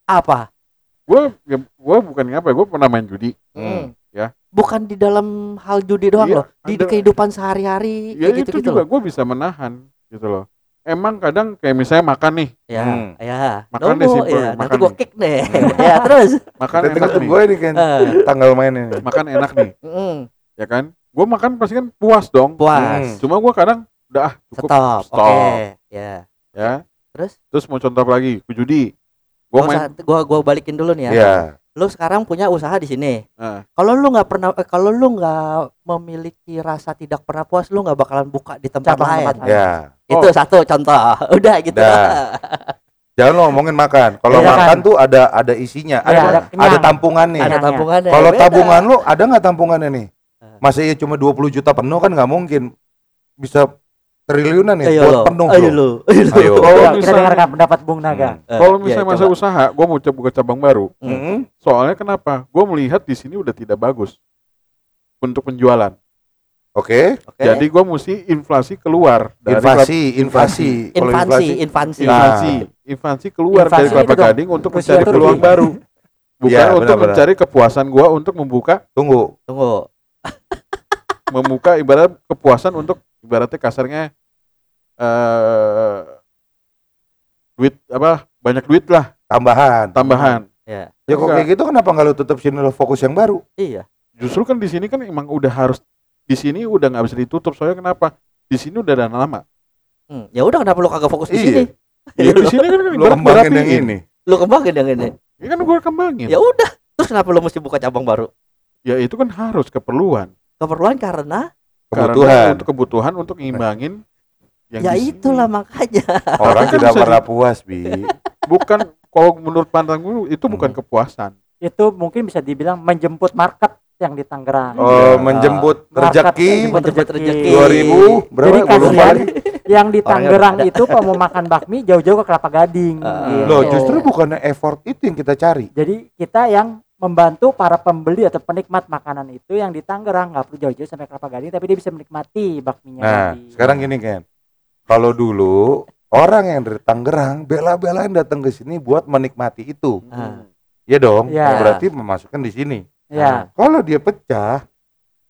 apa 0.03 0.49
gue 1.03 1.21
gue 1.55 1.97
bukan 2.01 2.25
ngapa 2.27 2.51
gue 2.51 2.67
pernah 2.67 2.89
main 2.89 3.05
judi 3.05 3.37
Hmm. 3.53 3.93
Ya. 4.09 4.33
bukan 4.49 4.85
di 4.85 4.93
dalam 4.95 5.57
hal 5.59 5.81
judi 5.81 6.09
doang 6.09 6.29
Iya, 6.29 6.37
loh 6.39 6.47
di 6.63 6.75
ada- 6.75 6.85
kehidupan 6.87 7.29
sehari-hari 7.29 8.13
ya 8.15 8.29
kayak 8.29 8.35
itu 8.35 8.41
gitu 8.43 8.53
gitu 8.59 8.69
juga 8.71 8.83
gue 8.83 8.99
bisa 9.03 9.23
menahan 9.23 9.73
gitu 10.09 10.27
loh 10.27 10.45
emang 10.83 11.15
kadang 11.17 11.55
kayak 11.55 11.75
misalnya 11.75 12.05
makan 12.05 12.33
nih. 12.35 12.49
Ya 12.67 12.83
Hmm. 12.83 13.09
ya. 13.17 13.67
Makan 13.71 13.95
deh, 13.95 14.07
Nomo, 14.07 14.15
simple, 14.19 14.33
ya 14.33 14.43
nanti 14.43 14.59
makan 14.59 14.77
gua 14.77 14.91
nih. 14.91 14.99
kick 14.99 15.11
deh. 15.15 15.41
Ya 15.89 15.95
terus. 16.01 16.31
Makan 16.55 16.81
Kita 16.81 16.91
enak 16.93 17.03
nih. 17.03 17.15
tunggu 17.15 17.35
nih 17.41 17.59
kan 17.59 17.75
Eh, 17.75 18.01
tanggal 18.23 18.51
mainnya 18.53 18.83
nih. 18.89 19.01
makan 19.01 19.25
enak 19.31 19.51
nih. 19.55 19.71
Mm, 19.81 20.17
ya 20.55 20.67
kan? 20.67 20.85
Gue 21.13 21.27
makan 21.29 21.51
pasti 21.57 21.75
kan 21.75 21.87
puas 21.93 22.27
dong. 22.29 22.53
Hmm. 22.53 22.59
puas 22.59 23.05
cuma 23.19 23.37
gue 23.37 23.53
kadang 23.53 23.79
udah 24.09 24.23
ah, 24.23 24.33
cukup. 24.51 24.69
Stop. 24.69 25.03
Stop. 25.07 25.21
oke 25.21 25.65
ya. 25.89 26.15
Ya. 26.53 26.73
Terus? 27.13 27.33
Terus 27.47 27.65
mau 27.67 27.77
contoh 27.77 28.05
lagi 28.05 28.41
ke 28.41 28.53
judi. 28.53 28.83
Gue 29.47 29.61
gua, 29.61 29.69
main 29.69 29.93
gua 30.01 30.19
gua 30.25 30.39
balikin 30.41 30.75
dulu 30.75 30.93
nih 30.93 31.09
ya. 31.09 31.13
Iya. 31.13 31.35
Lu 31.73 31.89
sekarang 31.89 32.23
punya 32.23 32.47
usaha 32.47 32.77
di 32.77 32.85
sini 32.85 33.25
Nah. 33.35 33.65
kalau 33.73 33.93
lu 33.93 34.13
nggak 34.13 34.29
pernah 34.29 34.53
eh, 34.53 34.63
kalau 34.63 34.91
lu 34.91 35.17
nggak 35.17 35.73
memiliki 35.83 36.61
rasa 36.61 36.93
tidak 36.93 37.23
pernah 37.23 37.43
puas 37.43 37.69
lu 37.69 37.81
nggak 37.81 37.97
bakalan 37.97 38.29
buka 38.29 38.57
di 38.57 38.69
tempat 38.69 38.93
lain 38.95 39.25
tempat 39.25 39.37
lain. 39.39 39.49
Ya. 39.49 39.69
itu 40.05 40.21
Oh. 40.23 40.31
satu 40.31 40.61
contoh 40.63 41.01
udah 41.37 41.57
gitu 41.61 41.81
Dah. 41.81 42.37
Jangan 43.13 43.33
lo 43.35 43.41
ngomongin 43.47 43.77
makan. 43.77 44.11
Kalau 44.19 44.41
Iya 44.41 44.49
makan 44.49 44.69
kan? 44.73 44.79
tuh 44.81 44.95
ada 44.97 45.29
ada 45.29 45.53
isinya, 45.53 46.01
Iya, 46.01 46.09
ada 46.09 46.21
ada 46.23 46.33
ada, 46.33 46.41
kenyang. 46.49 46.81
tampungannya. 46.81 47.43
ada 47.43 47.59
tabungannya 47.61 48.09
Kalau 48.11 48.31
tabungan 48.35 48.83
lo 48.89 48.97
ada 49.05 49.23
nggak 49.23 49.45
tampungannya 49.45 49.89
nih? 49.91 50.07
Eh. 50.41 50.57
Masa 50.59 50.81
iya 50.81 50.97
cuma 50.97 51.15
20 51.17 51.53
juta 51.53 51.71
penuh 51.71 52.01
kan 52.01 52.09
nggak 52.09 52.25
mungkin. 52.27 52.63
Bisa 53.35 53.69
triliunan 54.35 54.75
nih 54.75 54.87
ayo 54.91 55.01
buat 55.01 55.13
lo 55.13 55.23
penuh 55.25 55.49
ayo 55.49 55.69
lo. 55.71 55.89
ayo 56.05 56.23
lo. 56.23 56.35
Ayo. 56.35 56.53
Kalau 56.55 56.67
Ayo, 56.67 56.81
kita 56.81 56.93
misalnya- 56.97 57.19
dengarkan 57.23 57.49
pendapat 57.51 57.79
Bung 57.83 58.01
Naga. 58.01 58.31
Hmm. 58.33 58.43
Eh, 58.47 58.59
kalau 58.59 58.77
misalnya 58.79 59.09
masa 59.09 59.23
coba. 59.23 59.33
usaha 59.33 59.65
gue 59.69 59.85
mau 59.87 59.99
coba 59.99 60.15
buka 60.17 60.31
cabang 60.31 60.59
baru 60.59 60.87
Hmm. 60.99 61.45
soalnya 61.57 61.95
kenapa 61.95 62.45
gue 62.45 62.65
melihat 62.67 63.01
di 63.01 63.13
sini 63.13 63.35
udah 63.35 63.53
tidak 63.53 63.77
bagus 63.77 64.17
untuk 65.19 65.45
penjualan 65.45 65.93
Oke. 66.73 67.21
Oke. 67.23 67.37
jadi 67.39 67.65
gue 67.65 67.83
mesti 67.87 68.15
inflasi 68.27 68.75
keluar 68.75 69.37
dari 69.39 69.61
invasi. 70.19 70.81
Kalau 70.91 71.05
infansi 71.05 71.47
infansi 71.61 72.03
Nah. 72.03 72.13
invasi 72.17 72.53
invasi 72.83 73.27
keluar 73.29 73.67
dari 73.67 73.87
Invasi 73.87 73.95
kelapa 73.95 74.15
gading 74.19 74.49
untuk 74.49 74.71
mencari 74.73 75.01
Turki. 75.01 75.13
peluang 75.13 75.39
baru 75.39 75.69
bukan 76.43 76.51
Iya, 76.51 76.65
untuk 76.71 76.81
benar-benar. 76.91 77.09
mencari 77.13 77.33
kepuasan 77.37 77.87
gua 77.87 78.09
untuk 78.09 78.35
membuka 78.35 78.83
tunggu. 78.91 79.37
tunggu 79.45 79.87
membuka 81.35 81.77
ibarat 81.77 82.13
kepuasan 82.27 82.73
untuk 82.75 83.01
ibaratnya 83.19 83.57
kasarnya 83.57 84.03
eh 84.97 86.01
duit 87.55 87.75
apa 87.89 88.27
banyak 88.39 88.65
duit 88.67 88.85
lah. 88.89 89.15
Tambahan. 89.27 89.87
tambahan. 89.91 90.41
Ya. 90.63 90.93
Ya 91.05 91.15
kok 91.15 91.25
Enggak. 91.25 91.37
kayak 91.39 91.49
gitu 91.51 91.63
kenapa 91.67 91.89
nggak 91.89 92.07
lo 92.07 92.15
tutup 92.15 92.39
sini 92.39 92.59
lo 92.59 92.71
fokus 92.71 93.01
yang 93.01 93.13
baru? 93.13 93.41
iya. 93.55 93.89
Justru 94.13 94.45
kan 94.45 94.61
di 94.61 94.69
sini 94.69 94.87
kan 94.87 95.01
emang 95.01 95.25
udah 95.25 95.49
harus 95.49 95.81
di 96.23 96.37
sini 96.37 96.63
udah 96.63 96.87
nggak 96.89 97.05
bisa 97.09 97.17
ditutup. 97.17 97.57
Soalnya 97.57 97.81
kenapa? 97.81 98.15
Di 98.47 98.61
sini 98.61 98.77
udah 98.77 98.95
dana 98.95 99.17
lama 99.17 99.41
Hmm, 100.05 100.29
ya 100.29 100.45
udah 100.45 100.61
kenapa 100.61 100.79
lu 100.79 100.91
kagak 100.93 101.09
fokus 101.09 101.33
di 101.33 101.41
Iya. 101.41 101.47
sini? 101.47 101.63
Ya, 102.21 102.31
di 102.37 102.45
sini 102.53 102.67
kan 102.69 102.79
Lo 102.83 102.93
ibarat 102.93 103.13
kembangin 103.17 103.53
yang 103.57 103.69
ini. 103.81 103.97
lu 104.29 104.37
kembangin 104.37 104.75
yang 104.77 104.89
ini? 104.93 105.09
Ya 105.41 105.47
kan 105.49 105.59
gua 105.65 105.79
kembangin. 105.81 106.27
Ya 106.29 106.37
udah. 106.37 106.71
Terus 106.93 107.09
kenapa 107.09 107.29
lu 107.33 107.41
mesti 107.41 107.57
buka 107.57 107.81
cabang 107.81 108.05
baru? 108.05 108.29
Ya 108.85 109.01
itu 109.01 109.17
kan 109.17 109.31
harus 109.33 109.73
keperluan. 109.73 110.37
Keperluan 110.61 111.01
karena? 111.01 111.57
Kebutuhan. 111.89 112.29
Karena 112.29 112.53
untuk 112.53 112.67
kebutuhan 112.69 113.13
untuk 113.17 113.37
ngimbangin 113.41 114.05
yang 114.73 114.83
ya 114.83 114.93
itulah 114.97 115.45
makanya 115.45 116.09
Orang 116.41 116.65
Kan 116.67 116.75
tidak 116.75 116.93
pernah 116.97 117.21
puas, 117.21 117.61
Bi. 117.61 117.85
bukan 118.51 118.79
kalau 119.07 119.37
menurut 119.37 119.69
pandang 119.69 120.01
gue 120.01 120.33
itu 120.33 120.45
bukan 120.47 120.69
Hmm. 120.69 120.79
kepuasan 120.79 121.33
Itu 121.59 121.93
mungkin 121.93 122.27
bisa 122.27 122.41
dibilang 122.41 122.75
menjemput 122.77 123.31
market 123.33 123.71
yang 123.97 124.19
di 124.19 124.25
Tangerang. 124.25 124.75
Oh, 124.75 124.91
Iya. 124.91 125.15
menjemput 125.15 125.87
rezeki 125.89 126.51
menjemput 126.73 127.07
rezeki. 127.13 127.51
2000 127.53 128.27
berapa? 128.27 128.49
Jadi 128.49 128.61
kasihan 128.67 129.17
yang 129.65 129.87
di 129.89 130.01
Tangerang 130.03 130.57
itu 130.67 130.83
kalau 130.83 131.15
mau 131.15 131.19
makan 131.21 131.47
bakmi 131.47 131.87
jauh-jauh 131.87 132.19
ke 132.19 132.25
Kelapa 132.27 132.49
Gading. 132.51 132.99
Ah. 132.99 133.31
gitu. 133.31 133.47
Loh, 133.47 133.63
justru 133.69 133.95
bukannya 134.03 134.43
effort 134.43 134.83
itu 134.83 135.07
yang 135.07 135.15
kita 135.15 135.39
cari. 135.39 135.71
Jadi 135.71 136.11
kita 136.13 136.51
yang 136.51 136.69
membantu 136.97 137.51
para 137.51 137.75
pembeli 137.77 138.23
atau 138.23 138.39
penikmat 138.39 138.87
makanan 138.87 139.27
itu 139.29 139.55
yang 139.55 139.71
di 139.71 139.83
Tangerang 139.83 140.35
nggak 140.35 140.45
perlu 140.47 140.59
jauh-jauh 140.61 140.89
sampai 140.89 141.07
Kelapa 141.07 141.29
Gading 141.29 141.51
tapi 141.51 141.65
dia 141.65 141.79
bisa 141.79 141.91
menikmati 141.91 142.59
bakminya. 142.59 143.03
Nah, 143.03 143.15
tadi. 143.35 143.55
sekarang 143.55 143.77
gini 143.79 143.97
kan. 143.99 144.23
Kalau 144.85 145.11
dulu 145.11 145.87
orang 146.11 146.45
yang 146.47 146.61
dari 146.63 146.79
Tangerang 146.79 147.45
bela-belain 147.45 148.11
datang 148.11 148.41
ke 148.41 148.51
sini 148.51 148.77
buat 148.77 149.07
menikmati 149.07 149.65
itu. 149.67 150.03
Ah. 150.09 150.45
Iya 150.85 150.99
dong. 150.99 151.31
Iya. 151.31 151.47
Nah, 151.47 151.57
berarti 151.59 151.87
memasukkan 151.89 152.41
di 152.41 152.51
sini. 152.51 152.79
ya 153.07 153.53
Kalau 153.53 153.81
dia 153.81 153.97
pecah, 153.97 154.65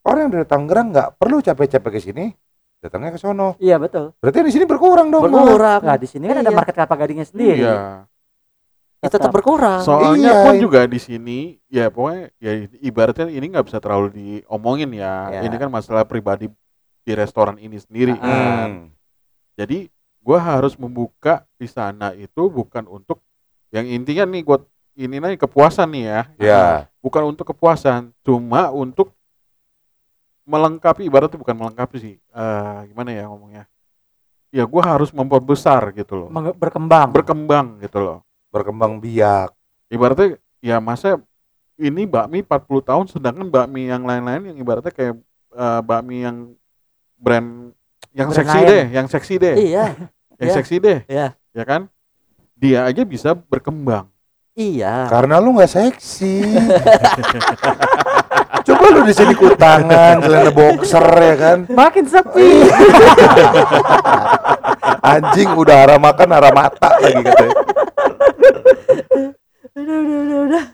orang 0.02 0.20
yang 0.22 0.32
dari 0.32 0.46
Tangerang 0.46 0.86
nggak 0.90 1.08
perlu 1.16 1.38
capek-capek 1.38 1.90
ke 1.92 2.00
sini, 2.00 2.24
datangnya 2.78 3.10
ke 3.10 3.18
sono. 3.18 3.58
iya 3.58 3.76
betul. 3.76 4.14
Berarti 4.18 4.38
di 4.40 4.52
sini 4.52 4.64
berkurang 4.64 5.10
dong. 5.10 5.22
berkurang 5.24 5.82
Nah 5.82 5.94
di 5.94 6.06
sini 6.06 6.24
kan 6.24 6.40
ada 6.40 6.46
Iya. 6.46 6.56
market 6.56 6.74
Kelapa 6.74 6.94
Gadingnya 6.96 7.26
sendiri. 7.26 7.58
iya 7.60 8.06
itu 9.02 9.10
tetap 9.10 9.34
berkurang 9.34 9.82
soalnya 9.82 10.30
Iya, 10.30 10.42
pun 10.46 10.54
juga 10.62 10.86
di 10.86 10.94
sini 10.94 11.58
ya 11.66 11.90
pokoknya 11.90 12.30
ya 12.38 12.52
ibaratnya 12.78 13.26
ini 13.28 13.50
nggak 13.50 13.66
bisa 13.66 13.82
terlalu 13.82 14.14
diomongin 14.14 14.94
ya 14.94 15.26
Ya. 15.26 15.40
ini 15.42 15.58
kan 15.58 15.66
masalah 15.66 16.06
pribadi 16.06 16.46
di 17.02 17.12
restoran 17.12 17.58
ini 17.58 17.82
sendiri 17.82 18.14
Ah. 18.14 18.22
kan 18.22 18.70
Hmm. 18.70 18.94
Jadi 19.54 19.86
gua 20.18 20.38
harus 20.38 20.74
membuka 20.74 21.44
di 21.54 21.66
sana 21.66 22.12
itu 22.12 22.46
bukan 22.46 22.86
untuk 22.86 23.18
yang 23.68 23.84
intinya 23.84 24.28
nih 24.28 24.42
gua 24.42 24.58
ini 24.94 25.16
nih 25.16 25.36
kepuasan 25.36 25.88
nih 25.90 26.04
ya 26.04 26.20
Ya. 26.38 26.64
bukan 26.98 27.22
untuk 27.26 27.48
kepuasan 27.48 28.12
cuma 28.20 28.68
untuk 28.68 29.10
melengkapi 30.42 31.06
ibaratnya 31.06 31.38
bukan 31.38 31.54
melengkapi 31.54 31.96
sih 31.96 32.14
eh 32.18 32.78
gimana 32.86 33.10
ya 33.10 33.24
ngomongnya 33.24 33.64
ya 34.50 34.64
gua 34.64 34.82
harus 34.88 35.08
memperbesar 35.10 35.92
gitu 35.92 36.18
loh 36.18 36.28
berkembang. 36.52 37.08
berkembang 37.10 37.66
gitu 37.78 37.98
loh 37.98 38.18
Berkembang 38.50 39.00
biak. 39.00 39.48
ibaratnya 39.88 40.36
ya 40.60 40.76
masa 40.76 41.16
ini 41.74 42.04
bakmi 42.04 42.44
40 42.44 42.52
tahun 42.84 43.06
sedangkan 43.08 43.48
bakmi 43.48 43.88
yang 43.88 44.04
lain-lain 44.04 44.52
yang 44.52 44.58
ibaratnya 44.58 44.92
kayak 44.92 45.16
eh, 45.50 45.80
bakmi 45.80 46.20
yang 46.20 46.52
brand 47.16 47.72
yang 48.12 48.31
seksi 48.31 48.59
lain. 48.61 48.68
deh, 48.68 48.85
yang 48.92 49.07
seksi 49.09 49.35
deh. 49.40 49.55
Iya. 49.57 49.85
yang 50.40 50.48
iya. 50.48 50.57
seksi 50.57 50.77
deh. 50.81 50.98
Iya. 51.09 51.27
Ya 51.53 51.64
kan? 51.64 51.88
Dia 52.57 52.87
aja 52.87 53.03
bisa 53.03 53.35
berkembang. 53.35 54.07
Iya. 54.53 55.09
Karena 55.09 55.40
lu 55.40 55.57
nggak 55.57 55.72
seksi. 55.72 56.44
Coba 58.62 58.85
lu 58.94 59.01
di 59.03 59.14
sini 59.16 59.35
kutangan, 59.35 60.22
celana 60.22 60.53
boxer 60.53 61.07
ya 61.18 61.35
kan. 61.40 61.59
Makin 61.72 62.05
sepi. 62.07 62.62
Anjing 65.12 65.51
udah 65.57 65.77
arah 65.88 65.98
makan 65.98 66.29
arah 66.31 66.53
mata 66.55 66.90
lagi 67.01 67.20
katanya. 67.27 67.57
udah 69.72 69.96
udah 69.98 70.18
udah 70.20 70.38
udah. 70.46 70.64